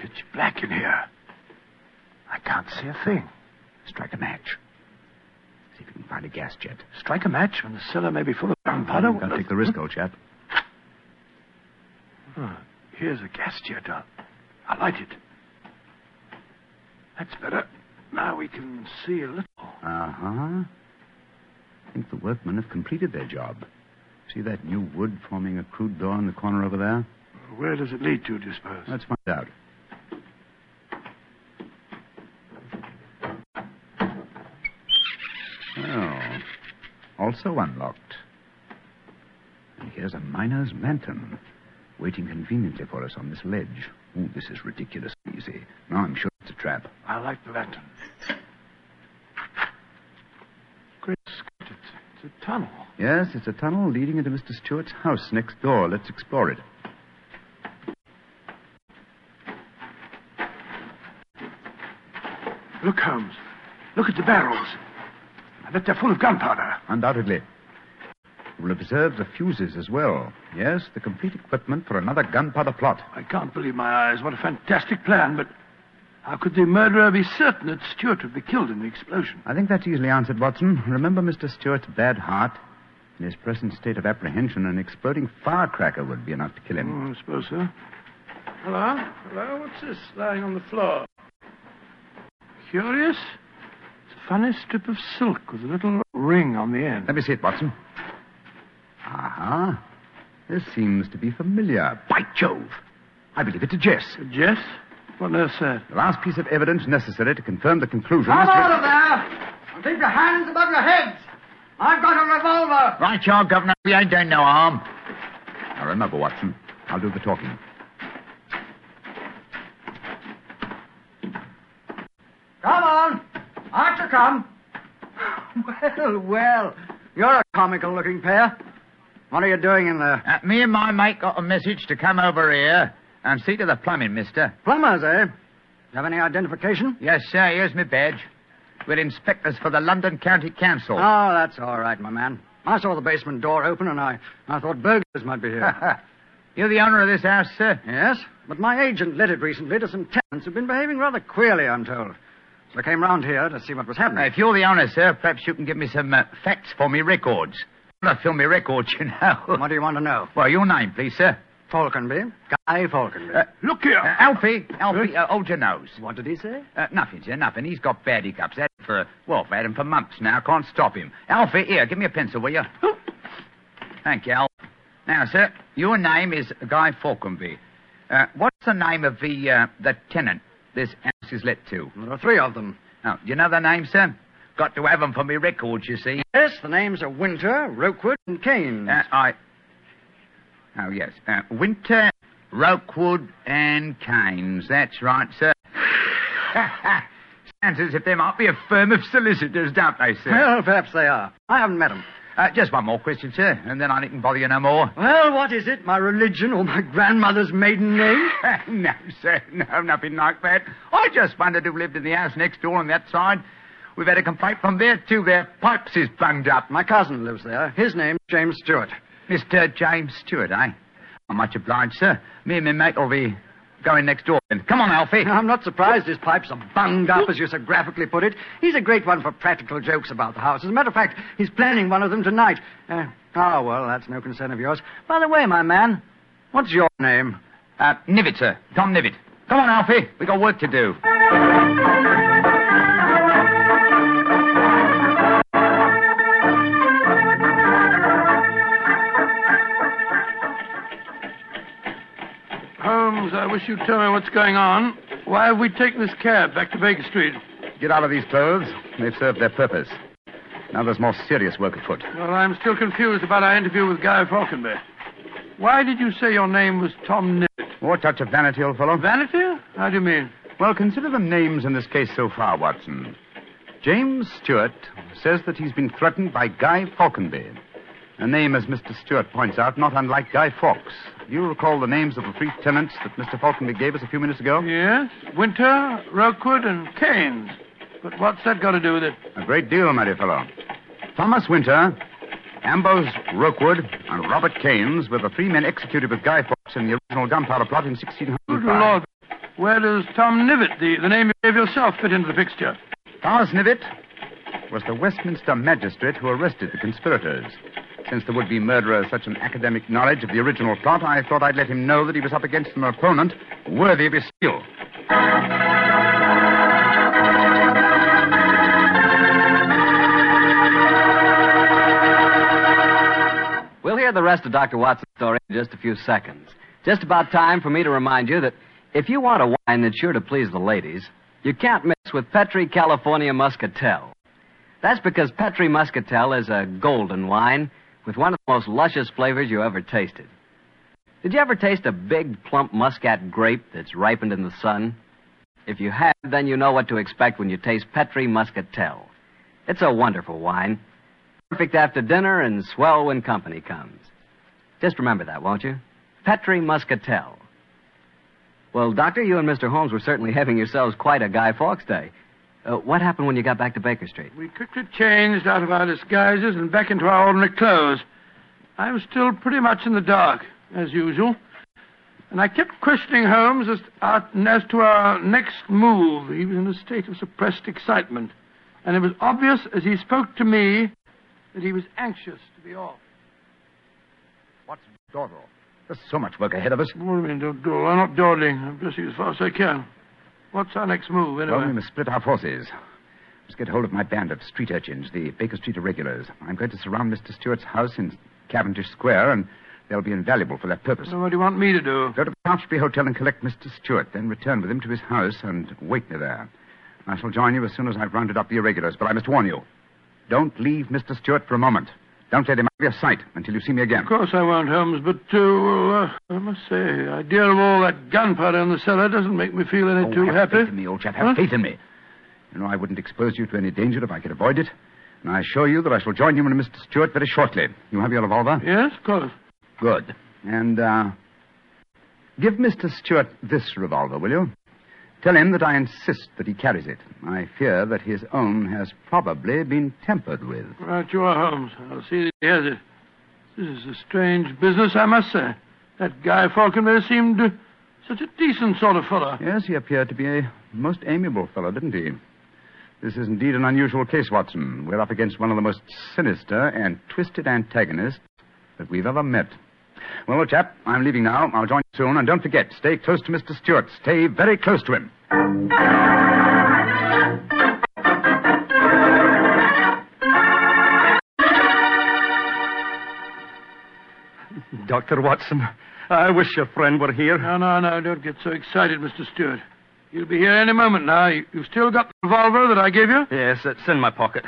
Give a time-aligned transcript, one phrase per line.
[0.00, 1.04] pitch black in here.
[2.32, 3.28] I can't see a thing.
[3.86, 4.56] Strike a match.
[5.76, 6.78] See if you can find a gas jet.
[6.98, 9.10] Strike a match when the cellar may be full of gunpowder.
[9.10, 10.12] You can't take the risk, old chap.
[12.36, 12.56] Oh,
[12.96, 13.82] here's a gas jet.
[13.88, 14.04] I'll,
[14.68, 15.08] I'll light it.
[17.18, 17.66] That's better.
[18.12, 19.44] Now we can see a little.
[19.58, 20.64] Uh huh.
[21.88, 23.56] I think the workmen have completed their job.
[24.32, 27.06] See that new wood forming a crude door in the corner over there?
[27.58, 28.84] Where does it lead to, do you suppose?
[28.88, 29.46] Let's find out.
[35.74, 36.38] Oh,
[37.22, 38.16] also unlocked.
[39.78, 41.38] And here's a miner's lantern,
[41.98, 43.90] waiting conveniently for us on this ledge.
[44.18, 45.64] Oh, this is ridiculously easy.
[45.88, 46.88] Now I'm sure it's a trap.
[47.06, 47.84] I like the lantern.
[51.00, 52.68] Great Scott, it's, it's a tunnel.
[52.98, 54.52] Yes, it's a tunnel leading into Mr.
[54.64, 55.88] Stewart's house next door.
[55.88, 56.58] Let's explore it.
[62.84, 63.34] Look, Holmes.
[63.96, 64.66] Look at the barrels.
[65.72, 66.74] I bet they're full of gunpowder.
[66.88, 67.40] Undoubtedly.
[68.58, 70.30] You will observe the fuses as well.
[70.54, 73.00] Yes, the complete equipment for another gunpowder plot.
[73.16, 74.22] I can't believe my eyes.
[74.22, 75.46] What a fantastic plan, but
[76.24, 79.42] how could the murderer be certain that Stewart would be killed in the explosion?
[79.46, 80.82] I think that's easily answered, Watson.
[80.86, 81.48] Remember Mr.
[81.48, 82.52] Stewart's bad heart?
[83.18, 87.08] In his present state of apprehension, an exploding firecracker would be enough to kill him.
[87.08, 87.66] Oh, I suppose so.
[88.64, 88.96] Hello?
[89.30, 89.60] Hello?
[89.60, 91.06] What's this lying on the floor?
[92.70, 93.16] Curious.
[94.32, 97.04] It's a funny strip of silk with a little ring on the end.
[97.06, 97.70] Let me see it, Watson.
[99.04, 99.82] Ah,
[100.48, 102.00] This seems to be familiar.
[102.08, 102.66] By Jove!
[103.36, 104.16] I believe it's a Jess.
[104.30, 104.56] Jess?
[105.18, 105.82] What nurse said?
[105.90, 108.32] The last piece of evidence necessary to confirm the conclusion.
[108.32, 109.74] Come is to- out of there!
[109.74, 111.18] And keep your hands above your heads!
[111.78, 112.96] I've got a revolver!
[113.02, 113.74] Right, you are, Governor.
[113.84, 114.80] We ain't doing no harm.
[115.76, 116.54] Now remember, Watson,
[116.88, 117.58] I'll do the talking.
[122.62, 123.20] Come on!
[123.72, 124.44] Archer, come!
[125.66, 126.74] Well, well.
[127.14, 128.56] You're a comical looking pair.
[129.30, 130.22] What are you doing in there?
[130.26, 132.92] Uh, me and my mate got a message to come over here
[133.24, 134.52] and see to the plumbing, mister.
[134.64, 135.24] Plumbers, eh?
[135.24, 136.96] You have any identification?
[137.00, 137.50] Yes, sir.
[137.52, 138.18] Here's my badge.
[138.88, 140.96] We're inspectors for the London County Council.
[140.98, 142.40] Oh, that's all right, my man.
[142.66, 146.00] I saw the basement door open and I, I thought burglars might be here.
[146.56, 147.80] You're the owner of this house, sir?
[147.86, 151.66] yes, but my agent let it recently to some tenants who've been behaving rather queerly,
[151.66, 152.14] I'm told.
[152.72, 154.24] So I came round here to see what was happening.
[154.24, 157.02] if you're the owner, sir, perhaps you can give me some uh, facts for me
[157.02, 157.62] records.
[158.02, 159.36] I fill me records, you know.
[159.58, 160.28] What do you want to know?
[160.34, 161.36] Well, your name, please, sir.
[161.70, 162.32] Falconby.
[162.66, 163.34] Guy Falconby.
[163.34, 163.98] Uh, Look here.
[163.98, 165.88] Uh, Alfie, Alfie, uh, hold your nose.
[166.00, 166.62] what did he say?
[166.76, 167.64] Uh, nothing, sir, nothing.
[167.64, 168.56] He's got bad hiccups.
[168.56, 170.40] Had him for, well, I've had him for months now.
[170.40, 171.12] Can't stop him.
[171.28, 172.62] Alfie, here, give me a pencil, will you?
[174.04, 174.48] Thank you, Al.
[175.06, 177.56] Now, sir, your name is Guy Falconby.
[178.10, 180.42] Uh, what's the name of the, uh, the tenant
[180.74, 180.90] this
[181.32, 181.90] is let to?
[181.96, 182.76] There are three of them.
[183.04, 184.14] Now, do you know their names, sir?
[184.56, 186.22] Got to have them for me records, you see.
[186.34, 188.88] Yes, the names are Winter, Rookwood, and Keynes.
[188.88, 189.32] Uh, I.
[190.78, 191.10] Oh, yes.
[191.26, 192.10] Uh, Winter,
[192.52, 194.68] Rookwood, and Keynes.
[194.68, 195.52] That's right, sir.
[197.62, 200.30] Sounds as if they might be a firm of solicitors, don't they, sir?
[200.30, 201.32] Well, perhaps they are.
[201.48, 202.04] I haven't met them.
[202.36, 204.90] Uh, just one more question, sir, and then I needn't bother you no more.
[204.96, 205.84] Well, what is it?
[205.84, 208.28] My religion or my grandmother's maiden name?
[208.68, 210.62] no, sir, no, nothing like that.
[210.92, 213.38] I just wondered who lived in the house next door on that side.
[213.96, 215.22] We've had a complaint from there, too.
[215.22, 216.70] Their pipes is bunged up.
[216.70, 217.70] My cousin lives there.
[217.70, 218.88] His name's James Stewart.
[219.28, 219.74] Mr.
[219.74, 220.68] James Stewart, eh?
[221.28, 222.20] I'm much obliged, sir.
[222.46, 223.36] Me and my mate will be
[223.82, 224.40] going next door.
[224.48, 224.60] Then.
[224.68, 225.24] Come on, Alfie.
[225.24, 228.34] I'm not surprised his pipes are bunged up, as you so graphically put it.
[228.60, 230.62] He's a great one for practical jokes about the house.
[230.64, 232.58] As a matter of fact, he's planning one of them tonight.
[232.88, 234.80] Uh, oh, well, that's no concern of yours.
[235.08, 236.02] By the way, my man,
[236.52, 237.38] what's your name?
[237.78, 238.58] Uh, Nivet, sir.
[238.74, 239.14] Tom Nivet.
[239.48, 240.08] Come on, Alfie.
[240.18, 240.94] We got work to do.
[253.52, 254.96] Wish you'd tell me what's going on.
[255.26, 257.34] Why have we taken this cab back to Baker Street?
[257.80, 258.66] Get out of these clothes.
[258.98, 259.88] They've served their purpose.
[260.72, 262.02] Now there's more serious work afoot.
[262.16, 264.72] Well, I'm still confused about our interview with Guy Falconby.
[265.58, 267.82] Why did you say your name was Tom Nivet?
[267.82, 268.96] More touch of vanity, old fellow.
[268.96, 269.60] Vanity?
[269.76, 270.30] How do you mean?
[270.58, 273.14] Well, consider the names in this case so far, Watson.
[273.82, 274.72] James Stewart
[275.22, 277.52] says that he's been threatened by Guy Falconby.
[278.22, 278.94] A name, as Mr.
[279.04, 280.92] Stewart points out, not unlike Guy Fawkes.
[281.28, 283.40] You recall the names of the three tenants that Mr.
[283.40, 284.60] Falconby gave us a few minutes ago?
[284.60, 287.50] Yes, Winter, Rookwood, and Keynes.
[288.00, 289.14] But what's that got to do with it?
[289.34, 290.44] A great deal, my dear fellow.
[291.16, 291.98] Thomas Winter,
[292.62, 297.00] Ambrose Rookwood, and Robert Keynes were the three men executed with Guy Fawkes in the
[297.10, 298.38] original gunpowder plot in 1605.
[298.46, 299.04] Good Lord.
[299.56, 302.78] Where does Tom Nivet, the, the name you gave yourself, fit into the picture?
[303.20, 303.80] Thomas Nivet
[304.70, 307.52] was the Westminster magistrate who arrested the conspirators.
[308.10, 311.42] Since the would-be murderer has such an academic knowledge of the original plot, I thought
[311.42, 313.32] I'd let him know that he was up against an opponent
[313.70, 314.60] worthy of his skill.
[323.82, 324.78] We'll hear the rest of Dr.
[324.78, 326.50] Watson's story in just a few seconds.
[326.84, 328.54] Just about time for me to remind you that
[328.94, 331.02] if you want a wine that's sure to please the ladies,
[331.42, 334.12] you can't mix with Petri California Muscatel.
[334.82, 337.70] That's because Petri Muscatel is a golden wine
[338.06, 340.26] with one of the most luscious flavors you ever tasted.
[341.22, 344.96] Did you ever taste a big, plump muscat grape that's ripened in the sun?
[345.66, 349.06] If you have, then you know what to expect when you taste Petri Muscatel.
[349.68, 350.80] It's a wonderful wine.
[351.50, 354.00] Perfect after dinner and swell when company comes.
[354.80, 355.76] Just remember that, won't you?
[356.24, 357.38] Petri Muscatel.
[358.72, 359.70] Well, Doctor, you and Mr.
[359.70, 362.10] Holmes were certainly having yourselves quite a Guy Fawkes day.
[362.64, 364.32] Uh, what happened when you got back to Baker Street?
[364.36, 368.00] We quickly changed out of our disguises and back into our ordinary clothes.
[368.78, 370.44] I was still pretty much in the dark,
[370.74, 371.34] as usual.
[372.30, 376.30] And I kept questioning Holmes as, uh, as to our next move.
[376.30, 378.30] He was in a state of suppressed excitement.
[378.84, 380.90] And it was obvious as he spoke to me
[381.54, 382.96] that he was anxious to be off.
[384.66, 384.80] What's
[385.12, 385.36] dawdle?
[385.88, 386.88] There's so much work ahead of us.
[386.94, 387.86] What do you mean, don't dawdle?
[387.86, 388.56] I'm not dawdling.
[388.56, 389.84] I'm dressing as fast as I can.
[390.52, 391.58] What's our next move, anyway?
[391.58, 392.66] Well, we must split our forces.
[393.44, 396.26] Let's get hold of my band of street urchins, the Baker Street Irregulars.
[396.42, 397.34] I'm going to surround Mr.
[397.34, 398.16] Stewart's house in
[398.50, 399.48] Cavendish Square, and
[399.88, 401.08] they'll be invaluable for that purpose.
[401.10, 402.12] So what do you want me to do?
[402.14, 403.74] Go to the Country Hotel and collect Mr.
[403.82, 406.50] Stewart, then return with him to his house and wait me there.
[407.06, 409.28] I shall join you as soon as I've rounded up the irregulars, but I must
[409.28, 409.62] warn you.
[410.28, 411.16] Don't leave Mr.
[411.18, 411.88] Stewart for a moment.
[412.32, 414.00] Don't let him out of your sight until you see me again.
[414.00, 417.58] Of course I won't, Holmes, but, uh, well, uh, I must say, the idea of
[417.58, 420.56] all that gunpowder in the cellar doesn't make me feel any Oh, too have happy.
[420.64, 421.14] faith in me, old chap.
[421.14, 421.34] Have Huh?
[421.34, 421.76] faith in me.
[422.54, 424.68] You know, I wouldn't expose you to any danger if I could avoid it.
[425.22, 426.76] And I assure you that I shall join you and Mr.
[426.90, 427.68] Stewart very shortly.
[427.90, 428.60] You have your revolver?
[428.64, 429.30] Yes, of course.
[429.78, 430.14] Good.
[430.44, 431.10] And, uh,
[432.40, 432.90] give Mr.
[432.90, 434.50] Stewart this revolver, will you?
[435.22, 436.98] Tell him that I insist that he carries it.
[437.24, 440.66] I fear that his own has probably been tampered with.
[440.80, 441.70] Right you are, Holmes.
[441.90, 442.78] I'll see that he has it.
[443.56, 445.54] This is a strange business, I must say.
[446.00, 447.50] That guy Falconberry seemed uh,
[448.08, 449.38] such a decent sort of fellow.
[449.40, 452.10] Yes, he appeared to be a most amiable fellow, didn't he?
[453.00, 454.86] This is indeed an unusual case, Watson.
[454.86, 455.82] We're up against one of the most
[456.16, 458.20] sinister and twisted antagonists
[458.78, 459.48] that we've ever met.
[460.26, 461.50] Well, old chap, I'm leaving now.
[461.54, 462.16] I'll join you soon.
[462.16, 463.54] And don't forget, stay close to Mr.
[463.62, 463.86] Stewart.
[464.00, 465.10] Stay very close to him.
[474.86, 475.20] Dr.
[475.20, 475.60] Watson,
[476.08, 477.36] I wish your friend were here.
[477.38, 479.30] No, no, no, don't get so excited, Mr.
[479.34, 479.60] Stewart.
[480.12, 481.28] He'll be here any moment now.
[481.28, 483.26] You, you've still got the revolver that I gave you?
[483.30, 484.44] Yes, it's in my pocket.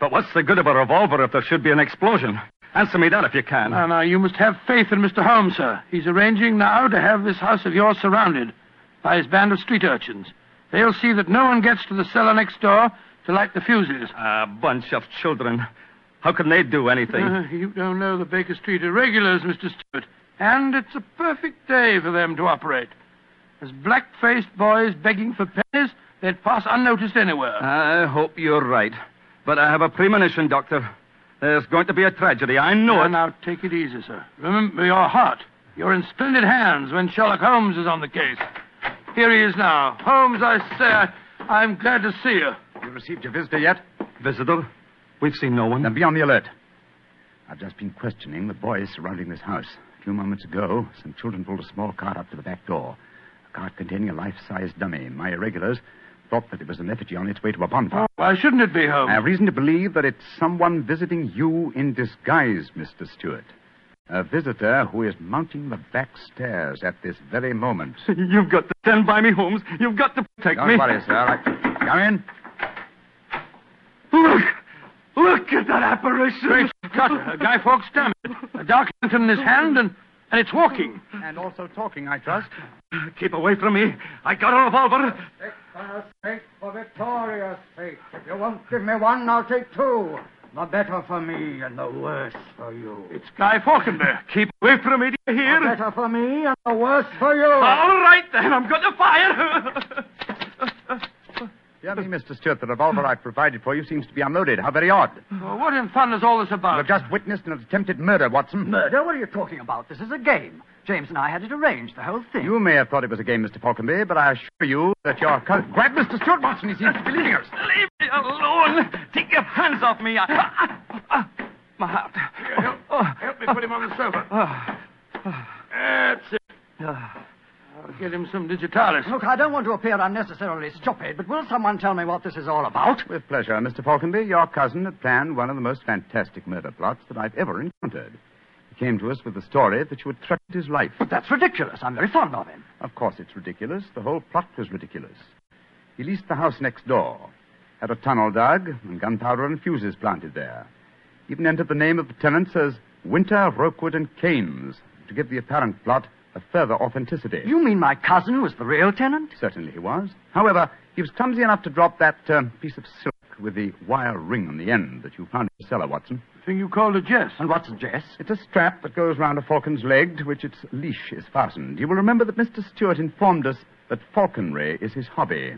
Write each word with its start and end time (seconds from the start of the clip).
But 0.00 0.10
what's 0.12 0.32
the 0.34 0.42
good 0.42 0.58
of 0.58 0.66
a 0.66 0.74
revolver 0.74 1.22
if 1.22 1.32
there 1.32 1.42
should 1.42 1.62
be 1.62 1.70
an 1.70 1.78
explosion? 1.78 2.38
Answer 2.74 2.98
me 2.98 3.08
that 3.08 3.24
if 3.24 3.34
you 3.34 3.42
can. 3.42 3.70
Now, 3.72 3.86
now, 3.86 4.00
you 4.00 4.18
must 4.18 4.36
have 4.36 4.56
faith 4.66 4.88
in 4.92 5.00
Mr. 5.00 5.24
Holmes, 5.26 5.56
sir. 5.56 5.82
He's 5.90 6.06
arranging 6.06 6.56
now 6.58 6.86
to 6.86 7.00
have 7.00 7.24
this 7.24 7.36
house 7.36 7.66
of 7.66 7.74
yours 7.74 7.98
surrounded 8.00 8.52
by 9.02 9.16
his 9.16 9.26
band 9.26 9.52
of 9.52 9.58
street 9.58 9.82
urchins. 9.82 10.28
They'll 10.70 10.92
see 10.92 11.12
that 11.12 11.28
no 11.28 11.46
one 11.46 11.62
gets 11.62 11.84
to 11.86 11.94
the 11.94 12.04
cellar 12.04 12.32
next 12.34 12.60
door 12.60 12.90
to 13.26 13.32
light 13.32 13.54
the 13.54 13.60
fuses. 13.60 14.10
A 14.16 14.46
bunch 14.46 14.92
of 14.92 15.02
children. 15.20 15.66
How 16.20 16.32
can 16.32 16.48
they 16.48 16.62
do 16.62 16.88
anything? 16.88 17.24
Uh, 17.24 17.48
you 17.50 17.70
don't 17.70 17.98
know 17.98 18.16
the 18.18 18.24
Baker 18.24 18.54
Street 18.54 18.82
irregulars, 18.84 19.42
Mr. 19.42 19.68
Stewart. 19.70 20.04
And 20.38 20.74
it's 20.74 20.94
a 20.94 21.00
perfect 21.16 21.66
day 21.66 21.98
for 22.00 22.12
them 22.12 22.36
to 22.36 22.46
operate. 22.46 22.88
As 23.62 23.70
black-faced 23.72 24.48
boys 24.56 24.94
begging 24.94 25.34
for 25.34 25.46
pennies, 25.46 25.90
they'd 26.22 26.42
pass 26.42 26.62
unnoticed 26.66 27.16
anywhere. 27.16 27.62
I 27.62 28.06
hope 28.06 28.38
you're 28.38 28.64
right. 28.64 28.92
But 29.44 29.58
I 29.58 29.70
have 29.70 29.82
a 29.82 29.88
premonition, 29.88 30.48
Doctor. 30.48 30.88
There's 31.40 31.64
going 31.66 31.86
to 31.86 31.94
be 31.94 32.04
a 32.04 32.10
tragedy. 32.10 32.58
I 32.58 32.74
know 32.74 32.96
now, 32.96 33.04
it. 33.04 33.08
now, 33.08 33.34
take 33.44 33.64
it 33.64 33.72
easy, 33.72 34.02
sir. 34.06 34.24
Remember 34.38 34.84
your 34.84 35.08
heart. 35.08 35.38
You're 35.76 35.94
in 35.94 36.04
splendid 36.10 36.44
hands 36.44 36.92
when 36.92 37.08
Sherlock 37.08 37.40
Holmes 37.40 37.78
is 37.78 37.86
on 37.86 38.00
the 38.00 38.08
case. 38.08 38.36
Here 39.14 39.32
he 39.32 39.50
is 39.50 39.56
now. 39.56 39.96
Holmes, 40.00 40.40
I 40.42 40.58
say, 40.78 40.84
I, 40.84 41.08
I'm 41.48 41.76
glad 41.76 42.02
to 42.02 42.12
see 42.22 42.30
you. 42.30 42.50
You 42.82 42.90
received 42.90 43.24
your 43.24 43.32
visitor 43.32 43.58
yet? 43.58 43.78
Visitor? 44.22 44.68
We've 45.22 45.34
seen 45.34 45.56
no 45.56 45.66
one. 45.66 45.82
Then 45.82 45.94
be 45.94 46.02
on 46.02 46.14
the 46.14 46.20
alert. 46.20 46.48
I've 47.48 47.58
just 47.58 47.76
been 47.78 47.90
questioning 47.90 48.46
the 48.46 48.54
boys 48.54 48.88
surrounding 48.94 49.28
this 49.28 49.40
house. 49.40 49.66
A 49.98 50.02
few 50.04 50.12
moments 50.12 50.44
ago, 50.44 50.86
some 51.02 51.14
children 51.20 51.44
pulled 51.44 51.60
a 51.60 51.68
small 51.74 51.92
cart 51.92 52.16
up 52.16 52.30
to 52.30 52.36
the 52.36 52.42
back 52.42 52.66
door. 52.66 52.96
A 53.50 53.56
cart 53.56 53.76
containing 53.76 54.10
a 54.10 54.14
life-size 54.14 54.70
dummy. 54.78 55.08
My 55.08 55.32
irregulars 55.32 55.78
thought 56.30 56.50
that 56.52 56.60
it 56.60 56.68
was 56.68 56.78
an 56.78 56.88
effigy 56.88 57.16
on 57.16 57.28
its 57.28 57.42
way 57.42 57.52
to 57.52 57.62
a 57.62 57.66
bonfire. 57.68 58.06
Why 58.16 58.36
shouldn't 58.36 58.62
it 58.62 58.72
be, 58.72 58.86
Holmes? 58.86 59.10
I 59.10 59.14
have 59.14 59.24
reason 59.24 59.46
to 59.46 59.52
believe 59.52 59.94
that 59.94 60.04
it's 60.04 60.22
someone 60.38 60.84
visiting 60.84 61.32
you 61.34 61.72
in 61.74 61.92
disguise, 61.92 62.70
Mr. 62.76 63.10
Stewart. 63.12 63.44
A 64.08 64.22
visitor 64.24 64.86
who 64.86 65.02
is 65.04 65.14
mounting 65.20 65.68
the 65.68 65.78
back 65.92 66.08
stairs 66.16 66.82
at 66.82 66.94
this 67.02 67.16
very 67.30 67.52
moment. 67.52 67.94
You've 68.08 68.48
got 68.48 68.68
to 68.68 68.74
stand 68.84 69.06
by 69.06 69.20
me, 69.20 69.32
Holmes. 69.32 69.62
You've 69.78 69.96
got 69.96 70.14
to 70.16 70.26
protect 70.36 70.58
Don't 70.58 70.68
me. 70.68 70.76
worry, 70.76 71.00
sir. 71.06 71.14
I... 71.14 71.84
Come 71.86 71.98
in. 71.98 72.24
Look! 74.12 74.42
Look 75.16 75.52
at 75.52 75.66
that 75.68 75.82
apparition! 75.82 76.48
Great 76.48 76.70
Scott, 76.92 77.34
a 77.34 77.36
Guy 77.36 77.58
Fawkes 77.62 77.86
stamp. 77.90 78.14
A 78.54 78.64
dark 78.64 78.90
lantern 79.02 79.24
in 79.24 79.28
his 79.28 79.38
hand, 79.38 79.78
and, 79.78 79.94
and 80.32 80.40
it's 80.40 80.52
walking. 80.52 81.00
And 81.12 81.38
also 81.38 81.68
talking, 81.68 82.08
I 82.08 82.18
trust. 82.18 82.48
Keep 83.18 83.34
away 83.34 83.54
from 83.54 83.74
me. 83.74 83.94
I 84.24 84.34
got 84.34 84.54
a 84.54 84.64
revolver. 84.64 85.16
For 85.72 86.04
sake, 86.24 86.42
for 86.58 86.72
Victoria's 86.72 87.58
sake. 87.76 87.98
If 88.12 88.26
you 88.26 88.36
won't 88.36 88.68
give 88.70 88.82
me 88.82 88.94
one, 88.96 89.28
I'll 89.28 89.44
take 89.44 89.72
two. 89.72 90.18
The 90.54 90.64
better 90.66 91.04
for 91.06 91.20
me 91.20 91.62
and 91.62 91.78
the 91.78 91.88
worse 91.88 92.34
for 92.56 92.72
you. 92.72 93.04
It's 93.10 93.26
Guy 93.38 93.60
Falkenberg. 93.60 94.18
Keep 94.34 94.50
away 94.62 94.78
from 94.82 95.00
me, 95.00 95.10
do 95.10 95.16
you 95.28 95.36
The 95.36 95.40
hear? 95.42 95.60
better 95.60 95.92
for 95.92 96.08
me 96.08 96.44
and 96.46 96.56
the 96.66 96.74
worse 96.74 97.06
for 97.20 97.36
you. 97.36 97.44
All 97.44 97.60
right, 97.62 98.24
then. 98.32 98.52
I'm 98.52 98.68
going 98.68 98.82
to 98.82 98.92
fire. 98.98 99.84
Dear 101.82 101.94
me, 101.94 102.18
Mr. 102.18 102.36
Stewart, 102.36 102.60
the 102.60 102.66
revolver 102.66 103.06
I've 103.06 103.22
provided 103.22 103.62
for 103.62 103.74
you 103.74 103.84
seems 103.84 104.06
to 104.08 104.12
be 104.12 104.20
unloaded. 104.20 104.58
How 104.58 104.70
very 104.72 104.90
odd. 104.90 105.10
Well, 105.40 105.56
what 105.56 105.72
in 105.72 105.88
fun 105.90 106.12
is 106.12 106.22
all 106.22 106.38
this 106.40 106.52
about? 106.52 106.76
You've 106.78 106.88
just 106.88 107.10
witnessed 107.10 107.44
an 107.46 107.52
attempted 107.52 107.98
murder, 107.98 108.28
Watson. 108.28 108.68
Murder? 108.68 109.02
What 109.04 109.14
are 109.14 109.18
you 109.18 109.24
talking 109.26 109.60
about? 109.60 109.88
This 109.88 109.98
is 110.00 110.10
a 110.10 110.18
game. 110.18 110.62
James 110.90 111.08
and 111.08 111.16
I 111.18 111.30
had 111.30 111.44
it 111.44 111.52
arranged, 111.52 111.94
the 111.94 112.02
whole 112.02 112.24
thing. 112.32 112.42
You 112.42 112.58
may 112.58 112.74
have 112.74 112.88
thought 112.88 113.04
it 113.04 113.10
was 113.10 113.20
a 113.20 113.22
game, 113.22 113.46
Mr. 113.46 113.60
Falconby, 113.60 114.02
but 114.08 114.18
I 114.18 114.32
assure 114.32 114.68
you 114.68 114.92
that 115.04 115.20
your 115.20 115.40
cousin... 115.42 115.70
Grab 115.70 115.92
Mr. 115.92 116.20
Stewart, 116.20 116.42
Watson. 116.42 116.68
He 116.68 116.74
seems 116.74 116.96
to 116.96 117.02
be 117.04 117.12
leaving 117.12 117.32
us. 117.32 117.46
Leave 117.52 117.88
me 118.00 118.08
alone. 118.12 118.90
Take 119.14 119.30
your 119.30 119.42
hands 119.42 119.84
off 119.84 120.00
me. 120.00 120.18
I- 120.18 121.26
my 121.78 121.86
heart. 121.86 122.10
Help, 122.60 122.78
oh, 122.90 122.98
oh. 122.98 123.04
help 123.20 123.38
me 123.38 123.46
put 123.54 123.62
him 123.62 123.70
on 123.70 123.88
the 123.88 123.96
sofa. 123.96 124.26
Oh, 124.32 125.30
That's 125.72 126.32
it. 126.32 126.40
I'll 126.80 127.98
get 128.00 128.12
him 128.12 128.28
some 128.32 128.48
digitalis. 128.48 129.06
Look, 129.08 129.22
I 129.22 129.36
don't 129.36 129.52
want 129.52 129.66
to 129.66 129.72
appear 129.72 129.96
unnecessarily 130.00 130.70
stupid, 130.82 131.16
but 131.16 131.28
will 131.28 131.46
someone 131.48 131.78
tell 131.78 131.94
me 131.94 132.04
what 132.04 132.24
this 132.24 132.34
is 132.34 132.48
all 132.48 132.66
about? 132.66 133.08
With 133.08 133.28
pleasure, 133.28 133.52
Mr. 133.52 133.84
Falconby. 133.84 134.24
Your 134.24 134.48
cousin 134.48 134.86
had 134.86 135.00
planned 135.00 135.36
one 135.36 135.50
of 135.50 135.56
the 135.56 135.62
most 135.62 135.84
fantastic 135.84 136.48
murder 136.48 136.72
plots 136.72 137.00
that 137.06 137.16
I've 137.16 137.36
ever 137.36 137.60
encountered. 137.62 138.18
Came 138.80 138.98
to 139.00 139.10
us 139.10 139.18
with 139.26 139.34
the 139.34 139.42
story 139.42 139.84
that 139.84 139.98
you 139.98 140.10
had 140.10 140.22
threatened 140.26 140.54
his 140.54 140.70
life. 140.70 140.90
But 140.98 141.10
that's 141.10 141.30
ridiculous. 141.30 141.80
I'm 141.82 141.94
very 141.94 142.08
fond 142.08 142.34
of 142.34 142.46
him. 142.46 142.64
Of 142.80 142.94
course, 142.94 143.16
it's 143.18 143.36
ridiculous. 143.36 143.84
The 143.94 144.00
whole 144.00 144.22
plot 144.32 144.48
was 144.56 144.72
ridiculous. 144.72 145.18
He 145.98 146.02
leased 146.02 146.26
the 146.28 146.34
house 146.34 146.62
next 146.62 146.88
door, 146.88 147.28
had 147.82 147.90
a 147.90 147.94
tunnel 147.96 148.30
dug, 148.30 148.70
and 148.84 148.98
gunpowder 148.98 149.44
and 149.44 149.60
fuses 149.60 149.96
planted 149.96 150.32
there. 150.32 150.66
Even 151.28 151.46
entered 151.46 151.68
the 151.68 151.74
name 151.74 151.98
of 151.98 152.08
the 152.08 152.14
tenants 152.14 152.56
as 152.56 152.72
Winter, 153.04 153.52
Rookwood, 153.54 153.94
and 153.94 154.08
Keynes 154.16 154.76
to 155.08 155.14
give 155.14 155.28
the 155.28 155.36
apparent 155.36 155.84
plot 155.84 156.06
a 156.34 156.40
further 156.50 156.74
authenticity. 156.74 157.42
You 157.44 157.62
mean 157.62 157.78
my 157.78 157.94
cousin 157.94 158.40
was 158.40 158.54
the 158.54 158.64
real 158.64 158.92
tenant? 158.92 159.30
Certainly 159.38 159.72
he 159.72 159.78
was. 159.78 160.08
However, 160.32 160.70
he 160.96 161.02
was 161.02 161.10
clumsy 161.10 161.42
enough 161.42 161.62
to 161.64 161.70
drop 161.70 161.98
that 161.98 162.16
uh, 162.30 162.44
piece 162.62 162.78
of 162.78 162.84
silk 163.02 163.14
with 163.38 163.54
the 163.54 163.74
wire 163.86 164.18
ring 164.18 164.48
on 164.48 164.56
the 164.56 164.70
end 164.70 165.02
that 165.02 165.18
you 165.18 165.26
found 165.30 165.50
in 165.50 165.64
the 165.64 165.68
cellar, 165.68 165.86
Watson. 165.86 166.22
Thing 166.46 166.58
you 166.58 166.68
called 166.68 166.96
a 166.96 167.02
jess. 167.02 167.32
And 167.38 167.48
what's 167.48 167.68
a 167.68 167.76
jess? 167.76 168.02
It's 168.18 168.30
a 168.30 168.36
strap 168.36 168.82
that 168.82 168.94
goes 168.94 169.18
round 169.18 169.38
a 169.38 169.42
falcon's 169.42 169.84
leg 169.84 170.16
to 170.18 170.24
which 170.24 170.42
its 170.42 170.56
leash 170.72 171.12
is 171.12 171.24
fastened. 171.32 171.78
You 171.78 171.86
will 171.86 171.96
remember 171.96 172.24
that 172.24 172.36
Mr. 172.36 172.66
Stewart 172.74 172.98
informed 172.98 173.46
us 173.46 173.56
that 173.90 173.98
falconry 174.14 174.78
is 174.80 174.92
his 174.92 175.06
hobby, 175.06 175.54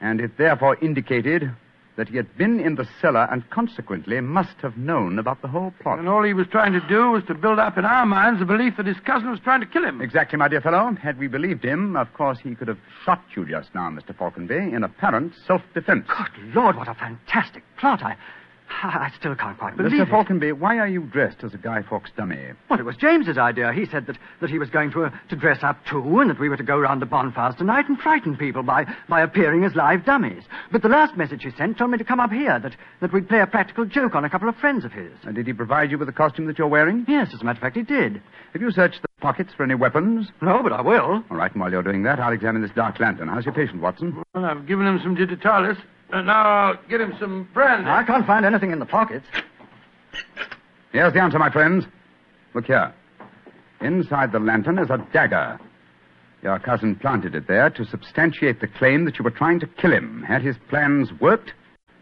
and 0.00 0.20
it 0.20 0.38
therefore 0.38 0.76
indicated 0.80 1.50
that 1.96 2.08
he 2.08 2.16
had 2.16 2.38
been 2.38 2.60
in 2.60 2.76
the 2.76 2.86
cellar 3.00 3.26
and 3.32 3.50
consequently 3.50 4.20
must 4.20 4.54
have 4.62 4.76
known 4.76 5.18
about 5.18 5.42
the 5.42 5.48
whole 5.48 5.74
plot. 5.82 5.98
And 5.98 6.08
all 6.08 6.22
he 6.22 6.32
was 6.32 6.46
trying 6.46 6.72
to 6.74 6.88
do 6.88 7.10
was 7.10 7.24
to 7.24 7.34
build 7.34 7.58
up 7.58 7.76
in 7.76 7.84
our 7.84 8.06
minds 8.06 8.38
the 8.38 8.46
belief 8.46 8.76
that 8.76 8.86
his 8.86 9.00
cousin 9.04 9.28
was 9.28 9.40
trying 9.40 9.60
to 9.60 9.66
kill 9.66 9.84
him. 9.84 10.00
Exactly, 10.00 10.38
my 10.38 10.46
dear 10.46 10.60
fellow. 10.60 10.94
Had 11.02 11.18
we 11.18 11.26
believed 11.26 11.64
him, 11.64 11.96
of 11.96 12.14
course 12.14 12.38
he 12.38 12.54
could 12.54 12.68
have 12.68 12.78
shot 13.04 13.20
you 13.34 13.44
just 13.44 13.74
now, 13.74 13.90
Mr. 13.90 14.16
Falconby, 14.16 14.54
in 14.54 14.84
apparent 14.84 15.32
self-defense. 15.44 16.06
Good 16.06 16.54
Lord, 16.54 16.76
what 16.76 16.86
a 16.86 16.94
fantastic 16.94 17.64
plot. 17.80 18.00
I, 18.04 18.16
I 18.82 19.10
still 19.18 19.34
can't 19.34 19.58
quite 19.58 19.76
believe 19.76 19.92
Mr. 19.92 20.02
it. 20.02 20.10
Falconby, 20.10 20.52
why 20.52 20.78
are 20.78 20.86
you 20.86 21.02
dressed 21.02 21.42
as 21.42 21.54
a 21.54 21.58
Guy 21.58 21.82
Fawkes 21.82 22.10
dummy? 22.16 22.38
Well, 22.68 22.78
it 22.78 22.84
was 22.84 22.96
James's 22.96 23.38
idea. 23.38 23.72
He 23.72 23.86
said 23.86 24.06
that, 24.06 24.18
that 24.40 24.50
he 24.50 24.58
was 24.58 24.70
going 24.70 24.90
to, 24.92 25.04
uh, 25.04 25.10
to 25.30 25.36
dress 25.36 25.58
up 25.62 25.78
too, 25.86 26.20
and 26.20 26.30
that 26.30 26.38
we 26.38 26.48
were 26.48 26.56
to 26.56 26.62
go 26.62 26.78
round 26.78 27.02
the 27.02 27.06
bonfires 27.06 27.54
tonight 27.56 27.88
and 27.88 27.98
frighten 27.98 28.36
people 28.36 28.62
by, 28.62 28.84
by 29.08 29.22
appearing 29.22 29.64
as 29.64 29.74
live 29.74 30.04
dummies. 30.04 30.44
But 30.70 30.82
the 30.82 30.88
last 30.88 31.16
message 31.16 31.42
he 31.42 31.50
sent 31.50 31.78
told 31.78 31.90
me 31.90 31.98
to 31.98 32.04
come 32.04 32.20
up 32.20 32.30
here, 32.30 32.58
that, 32.60 32.76
that 33.00 33.12
we'd 33.12 33.28
play 33.28 33.40
a 33.40 33.46
practical 33.46 33.84
joke 33.84 34.14
on 34.14 34.24
a 34.24 34.30
couple 34.30 34.48
of 34.48 34.56
friends 34.56 34.84
of 34.84 34.92
his. 34.92 35.12
And 35.24 35.34
did 35.34 35.46
he 35.46 35.52
provide 35.52 35.90
you 35.90 35.98
with 35.98 36.06
the 36.08 36.12
costume 36.12 36.46
that 36.46 36.58
you're 36.58 36.68
wearing? 36.68 37.04
Yes, 37.08 37.28
as 37.34 37.40
a 37.40 37.44
matter 37.44 37.58
of 37.58 37.62
fact, 37.62 37.76
he 37.76 37.82
did. 37.82 38.20
Have 38.52 38.62
you 38.62 38.70
searched 38.70 39.02
the 39.02 39.08
pockets 39.20 39.52
for 39.56 39.64
any 39.64 39.74
weapons? 39.74 40.28
No, 40.40 40.62
but 40.62 40.72
I 40.72 40.80
will. 40.80 41.24
All 41.30 41.36
right, 41.36 41.50
and 41.50 41.60
while 41.60 41.70
you're 41.70 41.82
doing 41.82 42.02
that, 42.04 42.20
I'll 42.20 42.32
examine 42.32 42.62
this 42.62 42.70
dark 42.74 43.00
lantern. 43.00 43.28
How's 43.28 43.44
your 43.44 43.54
patient, 43.54 43.80
Watson? 43.82 44.22
Well, 44.34 44.44
I've 44.44 44.66
given 44.66 44.86
him 44.86 45.00
some 45.02 45.14
digitalis. 45.14 45.78
And 46.10 46.26
now 46.26 46.42
I'll 46.42 46.78
get 46.88 47.00
him 47.00 47.12
some 47.20 47.48
brandy. 47.52 47.88
I 47.88 48.02
can't 48.04 48.26
find 48.26 48.44
anything 48.44 48.70
in 48.70 48.78
the 48.78 48.86
pockets. 48.86 49.26
Here's 50.92 51.12
the 51.12 51.20
answer, 51.20 51.38
my 51.38 51.50
friends. 51.50 51.84
Look 52.54 52.66
here. 52.66 52.92
Inside 53.80 54.32
the 54.32 54.40
lantern 54.40 54.78
is 54.78 54.90
a 54.90 54.98
dagger. 55.12 55.60
Your 56.42 56.58
cousin 56.58 56.96
planted 56.96 57.34
it 57.34 57.46
there 57.46 57.68
to 57.70 57.84
substantiate 57.84 58.60
the 58.60 58.68
claim 58.68 59.04
that 59.04 59.18
you 59.18 59.24
were 59.24 59.30
trying 59.30 59.60
to 59.60 59.66
kill 59.66 59.92
him. 59.92 60.24
Had 60.26 60.42
his 60.42 60.56
plans 60.70 61.10
worked, 61.20 61.52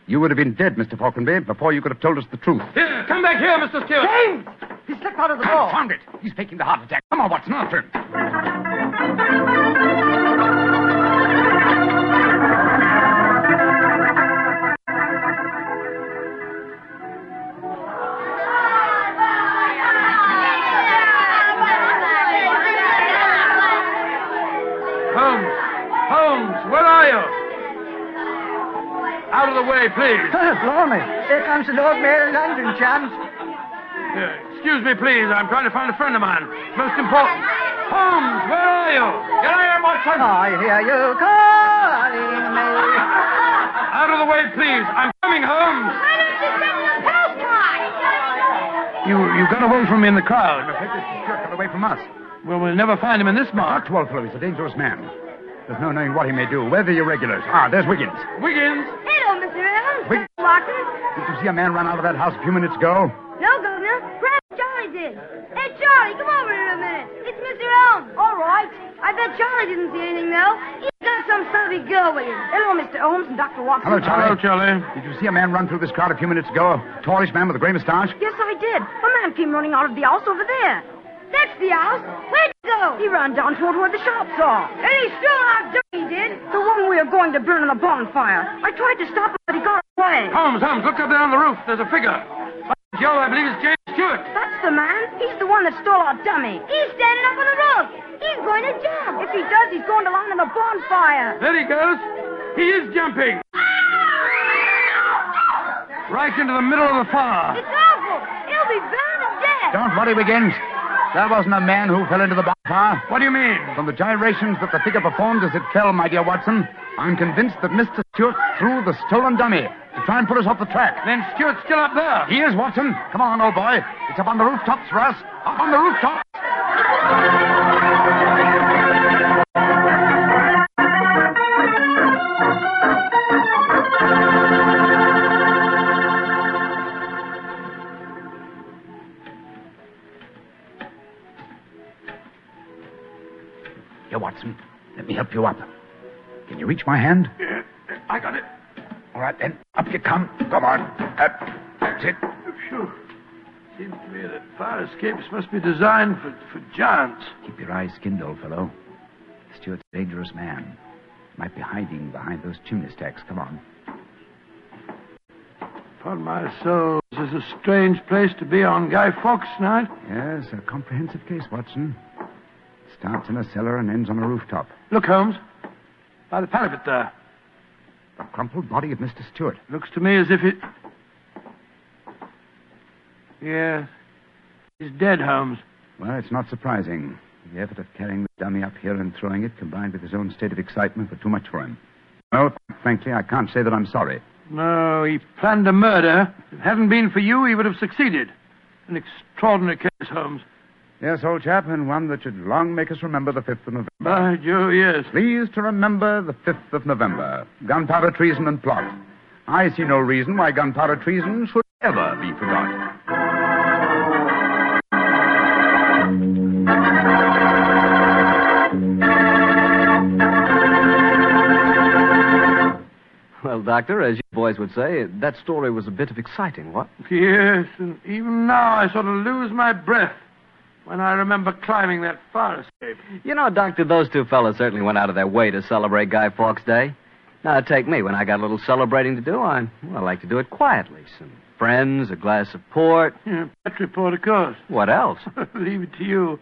you 0.07 0.21
would 0.21 0.31
have 0.31 0.37
been 0.37 0.55
dead, 0.55 0.77
Mr. 0.77 0.97
Falconby, 0.97 1.41
before 1.41 1.73
you 1.73 1.83
could 1.83 1.91
have 1.91 2.01
told 2.01 2.17
us 2.19 2.25
the 2.31 2.37
truth. 2.37 2.63
Here, 2.75 3.05
come 3.09 3.23
back 3.23 3.39
here, 3.39 3.59
Mr. 3.59 3.85
Stewart. 3.87 4.09
James! 4.09 4.47
He 4.87 4.95
slipped 5.01 5.19
out 5.19 5.33
of 5.33 5.39
the 5.39 5.45
door. 5.45 5.71
Found 5.71 5.91
it. 5.91 6.01
He's 6.23 6.33
faking 6.35 6.59
the 6.59 6.65
heart 6.65 6.85
attack. 6.85 7.03
Come 7.11 7.21
on, 7.23 7.31
Watson, 7.31 7.55
after 7.55 7.81
him. 7.81 7.91
Of 29.57 29.65
the 29.65 29.71
way, 29.73 29.89
please. 29.97 30.21
Blimey. 30.65 31.01
Here 31.33 31.41
comes 31.49 31.67
the 31.67 31.73
Lord 31.73 31.97
Mayor 32.05 32.29
of 32.29 32.35
London, 32.37 32.77
chums. 32.77 33.09
Here, 34.13 34.37
excuse 34.53 34.85
me, 34.85 34.93
please. 35.01 35.29
I'm 35.33 35.49
trying 35.49 35.65
to 35.65 35.73
find 35.73 35.89
a 35.89 35.97
friend 35.97 36.13
of 36.13 36.21
mine. 36.21 36.45
Most 36.77 36.97
important. 37.01 37.41
Holmes, 37.89 38.53
where 38.53 38.69
are 38.69 38.93
you? 38.93 39.07
Get 39.41 39.53
out 39.57 39.65
here, 39.65 39.81
Watson. 39.81 40.21
I 40.21 40.53
hear 40.61 40.81
you 40.85 41.01
calling 41.17 42.49
me. 42.53 42.69
Out 43.97 44.11
of 44.13 44.19
the 44.21 44.29
way, 44.29 44.43
please. 44.53 44.85
I'm 44.93 45.11
coming, 45.23 45.41
Holmes. 45.41 45.95
You, 49.09 49.17
you 49.39 49.47
got 49.49 49.63
away 49.63 49.87
from 49.87 50.03
me 50.03 50.09
in 50.09 50.17
the 50.17 50.27
crowd. 50.27 50.67
I'm 50.67 50.75
afraid 50.75 50.91
Mr. 50.91 51.25
Stewart 51.25 51.41
got 51.47 51.53
away 51.53 51.69
from 51.71 51.85
us. 51.85 52.01
Well, 52.45 52.59
we'll 52.59 52.75
never 52.75 52.97
find 52.99 53.23
him 53.23 53.29
in 53.29 53.37
this 53.37 53.49
mark. 53.55 53.85
Not 53.89 54.11
Walpole. 54.11 54.27
He's 54.27 54.35
a 54.35 54.41
dangerous 54.41 54.75
man. 54.77 54.99
There's 55.69 55.81
no 55.81 55.93
knowing 55.93 56.15
what 56.15 56.27
he 56.27 56.33
may 56.33 56.51
do. 56.51 56.65
Where 56.69 56.81
are 56.81 56.85
the 56.85 56.99
irregulars? 56.99 57.43
Ah, 57.47 57.69
there's 57.71 57.87
Wiggins. 57.87 58.19
Wiggins! 58.43 58.87
Hello, 59.57 59.65
Mr. 59.65 59.73
Evans. 59.73 60.09
Wiggins. 60.11 60.29
Watson. 60.39 60.85
Did 61.17 61.25
you 61.33 61.37
see 61.41 61.49
a 61.49 61.57
man 61.57 61.73
run 61.73 61.87
out 61.89 61.97
of 61.99 62.05
that 62.05 62.17
house 62.17 62.37
a 62.37 62.43
few 62.45 62.53
minutes 62.53 62.77
ago? 62.77 63.09
No, 63.41 63.51
Governor. 63.65 63.97
Perhaps 64.21 64.53
Charlie 64.53 64.93
did. 64.93 65.13
Hey, 65.57 65.69
Charlie, 65.81 66.15
come 66.21 66.29
over 66.29 66.53
here 66.53 66.73
a 66.73 66.81
minute. 66.81 67.09
It's 67.25 67.41
Mr. 67.41 67.65
Holmes. 67.65 68.13
All 68.21 68.37
right. 68.37 68.69
I 69.01 69.13
bet 69.17 69.33
Charlie 69.41 69.69
didn't 69.73 69.93
see 69.93 70.01
anything, 70.05 70.29
though. 70.33 70.55
He's 70.85 71.01
got 71.05 71.21
some 71.29 71.43
stubby 71.53 71.81
girl 71.89 72.13
with 72.17 72.29
him. 72.29 72.37
Hello, 72.53 72.77
Mr. 72.77 73.01
Holmes 73.01 73.29
and 73.29 73.37
Dr. 73.37 73.65
Watson. 73.65 73.89
Hello, 73.89 74.01
Charlie. 74.01 74.29
Hello, 74.29 74.37
Charlie. 74.41 74.81
Did 74.97 75.05
you 75.09 75.15
see 75.21 75.27
a 75.29 75.33
man 75.33 75.53
run 75.53 75.69
through 75.69 75.81
this 75.81 75.93
crowd 75.93 76.13
a 76.13 76.19
few 76.21 76.29
minutes 76.29 76.49
ago? 76.53 76.77
A 76.77 77.01
tallish 77.05 77.33
man 77.33 77.49
with 77.49 77.57
a 77.57 77.63
gray 77.63 77.73
mustache? 77.73 78.13
Yes, 78.21 78.37
I 78.37 78.55
did. 78.61 78.81
A 78.81 79.09
man 79.25 79.33
came 79.37 79.53
running 79.53 79.73
out 79.73 79.89
of 79.89 79.97
the 79.97 80.03
house 80.05 80.25
over 80.29 80.45
there. 80.45 80.85
That's 81.33 81.55
the 81.61 81.71
house. 81.73 82.01
Where'd 82.33 82.53
he 82.53 82.56
go? 82.67 82.99
He 82.99 83.07
ran 83.09 83.33
down 83.39 83.55
toward 83.57 83.79
where 83.79 83.91
the 83.91 84.03
shops 84.03 84.35
are. 84.37 84.67
And 84.67 84.93
he 85.01 85.07
still 85.23 85.41
out 85.55 85.71
there, 85.73 85.87
he 85.95 86.03
did. 86.11 86.37
The 86.51 86.61
one 86.61 86.91
we 86.91 86.99
are 86.99 87.09
going 87.09 87.33
to 87.33 87.41
burn 87.41 87.63
in 87.63 87.71
the 87.71 87.79
bonfire. 87.79 88.45
I 88.61 88.75
tried 88.75 88.99
to 89.01 89.07
stop 89.15 89.31
him, 89.33 89.41
but 89.47 89.55
he 89.55 89.63
got 89.63 89.81
away. 89.97 90.29
Holmes, 90.35 90.61
Holmes, 90.61 90.85
look 90.85 90.99
up 90.99 91.09
there 91.09 91.23
on 91.23 91.31
the 91.31 91.39
roof. 91.39 91.57
There's 91.67 91.81
a 91.81 91.89
figure. 91.89 92.19
Joe, 93.01 93.17
I 93.21 93.29
believe 93.29 93.47
it's 93.47 93.61
James 93.63 93.87
Stewart. 93.95 94.21
That's 94.35 94.59
the 94.65 94.73
man. 94.73 95.21
He's 95.21 95.37
the 95.39 95.47
one 95.47 95.65
that 95.69 95.77
stole 95.85 96.01
our 96.01 96.17
dummy. 96.25 96.59
He's 96.65 96.89
standing 96.97 97.25
up 97.29 97.37
on 97.39 97.47
the 97.47 97.59
roof. 97.61 97.87
He's 98.21 98.41
going 98.41 98.65
to 98.65 98.75
jump. 98.81 99.21
If 99.21 99.31
he 99.37 99.45
does, 99.45 99.69
he's 99.71 99.85
going 99.85 100.09
to 100.09 100.13
land 100.13 100.33
in 100.33 100.39
the 100.41 100.49
bonfire. 100.49 101.37
There 101.41 101.55
he 101.55 101.69
goes. 101.69 102.01
He 102.57 102.67
is 102.73 102.89
jumping. 102.97 103.41
Right 106.09 106.33
into 106.39 106.55
the 106.55 106.63
middle 106.63 106.87
of 106.87 107.05
the 107.05 107.09
fire. 107.13 107.59
It's 107.59 107.67
awful. 107.69 108.19
He'll 108.49 108.71
be 108.71 108.81
burned 108.81 109.23
to 109.27 109.31
death. 109.45 109.73
Don't 109.75 109.93
worry, 109.99 110.15
Wiggins. 110.15 110.55
That 111.15 111.31
wasn't 111.31 111.55
a 111.55 111.61
man 111.61 111.89
who 111.89 112.05
fell 112.07 112.21
into 112.21 112.35
the 112.35 112.43
bonfire. 112.43 113.03
What 113.09 113.19
do 113.21 113.25
you 113.25 113.31
mean? 113.31 113.57
From 113.75 113.87
the 113.87 113.93
gyrations 113.93 114.59
that 114.61 114.73
the 114.73 114.81
figure 114.85 115.01
performed 115.01 115.45
as 115.45 115.55
it 115.55 115.63
fell, 115.73 115.93
my 115.93 116.09
dear 116.09 116.23
Watson, 116.23 116.67
I'm 116.99 117.17
convinced 117.17 117.57
that 117.63 117.71
Mr. 117.71 118.03
Stewart 118.15 118.35
threw 118.59 118.85
the 118.85 118.97
stolen 119.07 119.37
dummy 119.37 119.63
to 119.63 120.01
try 120.05 120.19
and 120.19 120.29
put 120.29 120.37
us 120.37 120.47
off 120.47 120.59
the 120.59 120.67
track. 120.67 120.97
Then 121.07 121.25
Stewart's 121.35 121.61
still 121.65 121.79
up 121.79 121.93
there. 121.95 122.27
He 122.27 122.41
is, 122.41 122.55
Watson. 122.55 122.95
Come 123.13 123.21
on, 123.21 123.41
old 123.41 123.55
boy. 123.55 123.81
It's 124.11 124.19
up 124.19 124.27
on 124.27 124.39
the 124.39 124.45
rooftops 124.45 124.89
for 124.91 125.01
us. 125.01 125.17
Up 125.45 125.61
on 125.61 125.71
the 125.71 125.79
rooftops. 125.79 126.23
You 145.37 145.45
up. 145.45 145.59
Can 146.49 146.59
you 146.59 146.67
reach 146.67 146.87
my 146.87 146.97
hand? 146.97 147.31
Yeah, 147.39 147.63
I 148.09 148.19
got 148.19 148.35
it. 148.35 148.43
All 149.15 149.21
right, 149.21 149.39
then. 149.39 149.59
Up 149.75 149.87
you 149.93 150.01
come. 150.01 150.31
Come 150.51 150.65
on. 150.65 150.81
Up. 151.19 151.39
That's 151.79 152.05
it. 152.05 152.15
Phew. 152.69 152.91
Seems 153.77 153.93
to 153.93 154.09
me 154.09 154.23
that 154.23 154.43
fire 154.57 154.85
escapes 154.85 155.25
must 155.31 155.53
be 155.53 155.61
designed 155.61 156.17
for, 156.23 156.35
for 156.53 156.65
giants. 156.75 157.23
Keep 157.45 157.61
your 157.61 157.71
eyes 157.71 157.91
skinned, 158.01 158.23
old 158.23 158.41
fellow. 158.41 158.71
Stewart's 159.61 159.83
a 159.93 159.97
dangerous 159.99 160.31
man. 160.35 160.79
Might 161.37 161.55
be 161.55 161.61
hiding 161.61 162.11
behind 162.13 162.43
those 162.43 162.57
chimney 162.67 162.91
stacks. 162.97 163.21
Come 163.29 163.39
on. 163.39 163.61
Upon 166.01 166.23
my 166.23 166.51
soul, 166.63 167.01
this 167.11 167.29
is 167.29 167.35
a 167.35 167.59
strange 167.61 167.99
place 168.09 168.31
to 168.39 168.47
be 168.47 168.63
on 168.63 168.89
Guy 168.89 169.11
Fawkes 169.23 169.49
night. 169.61 169.89
Yes, 170.09 170.47
a 170.53 170.63
comprehensive 170.63 171.21
case, 171.29 171.43
Watson. 171.53 171.95
Starts 172.99 173.29
in 173.29 173.37
a 173.37 173.53
cellar 173.53 173.77
and 173.79 173.91
ends 173.91 174.09
on 174.11 174.19
a 174.19 174.27
rooftop. 174.27 174.69
Look, 174.91 175.05
Holmes. 175.05 175.37
By 176.31 176.41
the 176.41 176.47
parapet 176.47 176.85
there. 176.85 177.13
The 178.19 178.25
crumpled 178.25 178.69
body 178.69 178.93
of 178.93 178.99
Mr. 178.99 179.23
Stewart. 179.35 179.57
Looks 179.71 179.89
to 179.95 180.01
me 180.01 180.17
as 180.17 180.27
if 180.31 180.41
it. 180.43 180.55
Yes. 183.43 183.89
He's 184.79 184.91
dead, 184.99 185.21
Holmes. 185.21 185.59
Well, 186.01 186.19
it's 186.19 186.33
not 186.33 186.49
surprising. 186.49 187.19
The 187.55 187.61
effort 187.61 187.79
of 187.79 187.87
carrying 187.97 188.23
the 188.23 188.29
dummy 188.39 188.63
up 188.63 188.73
here 188.81 188.95
and 188.95 189.15
throwing 189.15 189.45
it, 189.45 189.57
combined 189.59 189.93
with 189.93 190.03
his 190.03 190.15
own 190.15 190.33
state 190.37 190.53
of 190.53 190.59
excitement, 190.59 191.11
were 191.11 191.17
too 191.19 191.29
much 191.29 191.49
for 191.51 191.61
him. 191.61 191.79
No, 192.33 192.51
frankly, 192.83 193.13
I 193.13 193.23
can't 193.23 193.51
say 193.53 193.63
that 193.63 193.73
I'm 193.73 193.87
sorry. 193.87 194.21
No, 194.51 195.05
he 195.05 195.19
planned 195.41 195.67
a 195.69 195.73
murder. 195.73 196.33
If 196.51 196.61
it 196.61 196.63
hadn't 196.63 196.89
been 196.89 197.11
for 197.11 197.21
you, 197.21 197.45
he 197.45 197.55
would 197.55 197.67
have 197.67 197.77
succeeded. 197.79 198.31
An 198.89 198.97
extraordinary 198.97 199.77
case, 199.77 200.09
Holmes. 200.11 200.43
Yes, 201.03 201.19
old 201.25 201.43
chap, 201.43 201.69
and 201.69 201.87
one 201.89 202.09
that 202.09 202.23
should 202.23 202.37
long 202.39 202.75
make 202.75 202.91
us 202.91 203.03
remember 203.03 203.31
the 203.31 203.43
5th 203.43 203.67
of 203.67 203.75
November. 203.75 203.91
By 204.01 204.37
Jove, 204.37 204.73
yes. 204.73 205.05
Please 205.11 205.47
to 205.55 205.61
remember 205.61 206.23
the 206.23 206.33
5th 206.33 206.73
of 206.73 206.87
November. 206.87 207.47
Gunpowder 207.67 208.13
treason 208.13 208.49
and 208.49 208.63
plot. 208.63 208.99
I 209.47 209.69
see 209.77 209.85
no 209.85 209.99
reason 209.99 210.39
why 210.39 210.53
gunpowder 210.53 210.97
treason 210.97 211.49
should 211.53 211.63
ever 211.83 212.17
be 212.17 212.33
forgotten. 212.39 212.81
Well, 223.45 223.63
Doctor, 223.63 224.03
as 224.03 224.17
you 224.17 224.23
boys 224.33 224.59
would 224.59 224.75
say, 224.75 225.05
that 225.05 225.37
story 225.43 225.71
was 225.71 225.87
a 225.87 225.91
bit 225.91 226.11
of 226.11 226.17
exciting, 226.17 226.73
what? 226.73 226.89
Yes, 227.11 227.67
and 227.79 228.01
even 228.07 228.47
now 228.47 228.77
I 228.77 228.91
sort 228.93 229.07
of 229.07 229.25
lose 229.25 229.53
my 229.53 229.75
breath 229.75 230.15
when 230.87 231.01
I 231.01 231.13
remember 231.13 231.53
climbing 231.53 232.03
that 232.03 232.21
fire 232.33 232.61
escape. 232.61 232.97
You 233.25 233.35
know, 233.35 233.51
Doctor, 233.51 233.85
those 233.85 234.09
two 234.09 234.25
fellas 234.25 234.57
certainly 234.57 234.85
went 234.85 234.99
out 234.99 235.09
of 235.09 235.15
their 235.15 235.27
way 235.27 235.51
to 235.51 235.63
celebrate 235.63 236.11
Guy 236.11 236.31
Fawkes 236.31 236.63
Day. 236.65 236.95
Now, 237.45 237.61
take 237.61 237.87
me. 237.87 238.03
When 238.03 238.15
I 238.15 238.25
got 238.25 238.41
a 238.41 238.43
little 238.43 238.61
celebrating 238.67 239.17
to 239.17 239.23
do, 239.23 239.41
I, 239.41 239.69
well, 239.83 239.99
I 239.99 240.01
like 240.01 240.21
to 240.23 240.27
do 240.27 240.39
it 240.39 240.51
quietly. 240.51 241.03
Some 241.19 241.33
friends, 241.59 242.11
a 242.11 242.17
glass 242.17 242.55
of 242.55 242.61
port. 242.71 243.15
Yeah, 243.27 243.49
Petri 243.65 243.87
Port, 243.87 244.15
of 244.15 244.23
course. 244.23 244.57
What 244.69 244.89
else? 244.89 245.19
Leave 245.55 245.83
it 245.83 245.93
to 245.99 246.05
you. 246.05 246.39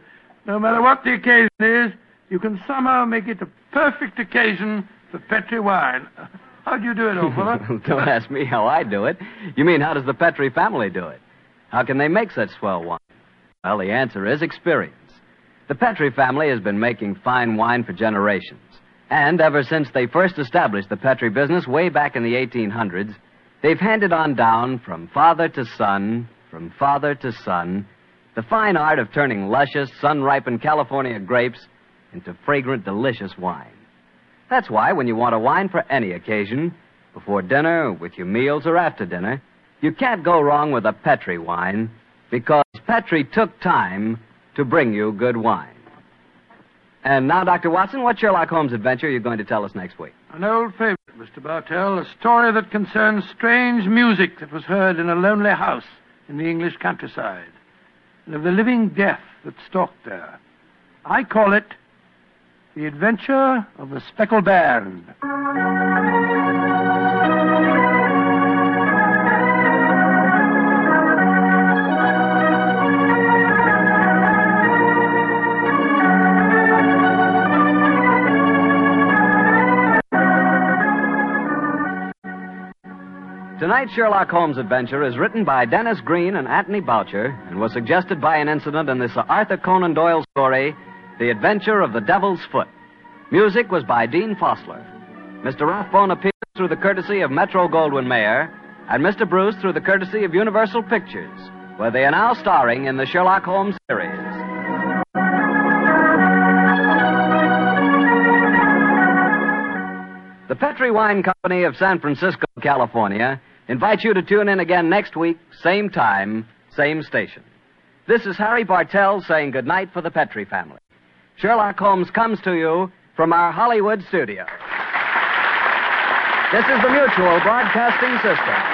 No 0.46 0.58
matter 0.58 0.82
what 0.82 1.04
the 1.04 1.14
occasion 1.14 1.48
is, 1.60 1.92
you 2.30 2.38
can 2.38 2.60
somehow 2.66 3.04
make 3.04 3.26
it 3.28 3.40
a 3.40 3.48
perfect 3.72 4.18
occasion 4.18 4.88
for 5.10 5.18
Petri 5.18 5.60
wine. 5.60 6.06
How'd 6.64 6.82
you 6.82 6.94
do 6.94 7.08
it, 7.08 7.18
old 7.18 7.34
fellow? 7.34 7.58
Don't 7.86 8.08
ask 8.08 8.30
me 8.30 8.46
how 8.46 8.66
I 8.66 8.82
do 8.84 9.04
it. 9.04 9.18
You 9.56 9.64
mean, 9.64 9.82
how 9.82 9.92
does 9.92 10.06
the 10.06 10.14
Petri 10.14 10.48
family 10.48 10.88
do 10.88 11.06
it? 11.08 11.20
How 11.68 11.84
can 11.84 11.98
they 11.98 12.08
make 12.08 12.30
such 12.30 12.50
swell 12.58 12.82
wine? 12.82 12.98
Well, 13.64 13.78
the 13.78 13.90
answer 13.90 14.26
is 14.26 14.42
experience. 14.42 14.94
The 15.68 15.74
Petri 15.74 16.10
family 16.10 16.50
has 16.50 16.60
been 16.60 16.78
making 16.78 17.14
fine 17.24 17.56
wine 17.56 17.82
for 17.82 17.94
generations. 17.94 18.60
And 19.08 19.40
ever 19.40 19.62
since 19.62 19.88
they 19.94 20.06
first 20.06 20.38
established 20.38 20.90
the 20.90 20.98
Petri 20.98 21.30
business 21.30 21.66
way 21.66 21.88
back 21.88 22.14
in 22.14 22.22
the 22.22 22.34
1800s, 22.34 23.14
they've 23.62 23.78
handed 23.78 24.12
on 24.12 24.34
down 24.34 24.80
from 24.84 25.08
father 25.14 25.48
to 25.48 25.64
son, 25.78 26.28
from 26.50 26.72
father 26.78 27.14
to 27.14 27.32
son, 27.32 27.86
the 28.36 28.42
fine 28.42 28.76
art 28.76 28.98
of 28.98 29.12
turning 29.12 29.48
luscious, 29.48 29.90
sun 30.00 30.22
ripened 30.22 30.60
California 30.60 31.18
grapes 31.18 31.66
into 32.12 32.36
fragrant, 32.44 32.84
delicious 32.84 33.32
wine. 33.38 33.72
That's 34.50 34.68
why 34.68 34.92
when 34.92 35.06
you 35.06 35.16
want 35.16 35.34
a 35.34 35.38
wine 35.38 35.70
for 35.70 35.90
any 35.90 36.12
occasion, 36.12 36.74
before 37.14 37.40
dinner, 37.40 37.92
with 37.92 38.18
your 38.18 38.26
meals, 38.26 38.66
or 38.66 38.76
after 38.76 39.06
dinner, 39.06 39.40
you 39.80 39.92
can't 39.92 40.24
go 40.24 40.40
wrong 40.40 40.72
with 40.72 40.84
a 40.84 40.92
Petri 40.92 41.38
wine 41.38 41.90
because 42.34 42.64
Petri 42.88 43.22
took 43.22 43.60
time 43.60 44.18
to 44.56 44.64
bring 44.64 44.92
you 44.92 45.12
good 45.12 45.36
wine. 45.36 45.76
And 47.04 47.28
now, 47.28 47.44
Dr. 47.44 47.70
Watson, 47.70 48.02
what 48.02 48.18
Sherlock 48.18 48.48
Holmes 48.48 48.72
adventure 48.72 49.06
are 49.06 49.10
you 49.10 49.20
going 49.20 49.38
to 49.38 49.44
tell 49.44 49.64
us 49.64 49.72
next 49.76 50.00
week? 50.00 50.14
An 50.32 50.42
old 50.42 50.72
favorite, 50.72 50.98
Mr. 51.16 51.40
Bartell, 51.40 52.00
a 52.00 52.04
story 52.18 52.50
that 52.50 52.72
concerns 52.72 53.22
strange 53.36 53.86
music 53.86 54.40
that 54.40 54.50
was 54.50 54.64
heard 54.64 54.98
in 54.98 55.08
a 55.10 55.14
lonely 55.14 55.50
house 55.50 55.84
in 56.28 56.36
the 56.36 56.50
English 56.50 56.76
countryside, 56.78 57.52
and 58.26 58.34
of 58.34 58.42
the 58.42 58.50
living 58.50 58.88
death 58.88 59.22
that 59.44 59.54
stalked 59.70 60.04
there. 60.04 60.40
I 61.04 61.22
call 61.22 61.52
it 61.52 61.72
The 62.74 62.86
Adventure 62.86 63.64
of 63.78 63.90
the 63.90 64.00
Speckled 64.08 64.44
Band. 64.44 65.04
Tonight's 83.64 83.94
Sherlock 83.94 84.28
Holmes 84.28 84.58
adventure 84.58 85.02
is 85.04 85.16
written 85.16 85.42
by 85.42 85.64
Denis 85.64 85.98
Green 86.04 86.36
and 86.36 86.46
Anthony 86.46 86.80
Boucher 86.80 87.28
and 87.48 87.58
was 87.58 87.72
suggested 87.72 88.20
by 88.20 88.36
an 88.36 88.46
incident 88.46 88.90
in 88.90 88.98
this 88.98 89.12
Arthur 89.16 89.56
Conan 89.56 89.94
Doyle 89.94 90.22
story, 90.32 90.76
The 91.18 91.30
Adventure 91.30 91.80
of 91.80 91.94
the 91.94 92.02
Devil's 92.02 92.44
Foot. 92.52 92.68
Music 93.32 93.72
was 93.72 93.82
by 93.82 94.04
Dean 94.04 94.36
Fosler. 94.36 94.84
Mr. 95.42 95.66
Rathbone 95.66 96.10
appears 96.10 96.34
through 96.54 96.68
the 96.68 96.76
courtesy 96.76 97.22
of 97.22 97.30
Metro 97.30 97.66
Goldwyn 97.66 98.06
Mayer, 98.06 98.52
and 98.90 99.02
Mr. 99.02 99.26
Bruce 99.26 99.56
through 99.62 99.72
the 99.72 99.80
courtesy 99.80 100.24
of 100.24 100.34
Universal 100.34 100.82
Pictures, 100.82 101.40
where 101.78 101.90
they 101.90 102.04
are 102.04 102.10
now 102.10 102.34
starring 102.34 102.84
in 102.84 102.98
the 102.98 103.06
Sherlock 103.06 103.44
Holmes 103.44 103.76
series. 103.88 104.10
The 110.50 110.54
Petri 110.54 110.90
Wine 110.90 111.22
Company 111.22 111.62
of 111.62 111.74
San 111.76 111.98
Francisco, 111.98 112.44
California, 112.60 113.40
invites 113.68 114.04
you 114.04 114.14
to 114.14 114.22
tune 114.22 114.48
in 114.48 114.60
again 114.60 114.88
next 114.88 115.16
week, 115.16 115.38
same 115.62 115.90
time, 115.90 116.46
same 116.76 117.02
station. 117.02 117.42
This 118.06 118.26
is 118.26 118.36
Harry 118.36 118.64
Bartell 118.64 119.22
saying 119.22 119.52
goodnight 119.52 119.90
for 119.92 120.02
the 120.02 120.10
Petri 120.10 120.44
family. 120.44 120.78
Sherlock 121.36 121.78
Holmes 121.78 122.10
comes 122.10 122.40
to 122.42 122.52
you 122.54 122.92
from 123.16 123.32
our 123.32 123.50
Hollywood 123.50 124.02
studio. 124.08 124.44
This 126.52 126.64
is 126.64 126.82
the 126.82 126.90
Mutual 126.90 127.40
Broadcasting 127.40 128.16
System. 128.18 128.73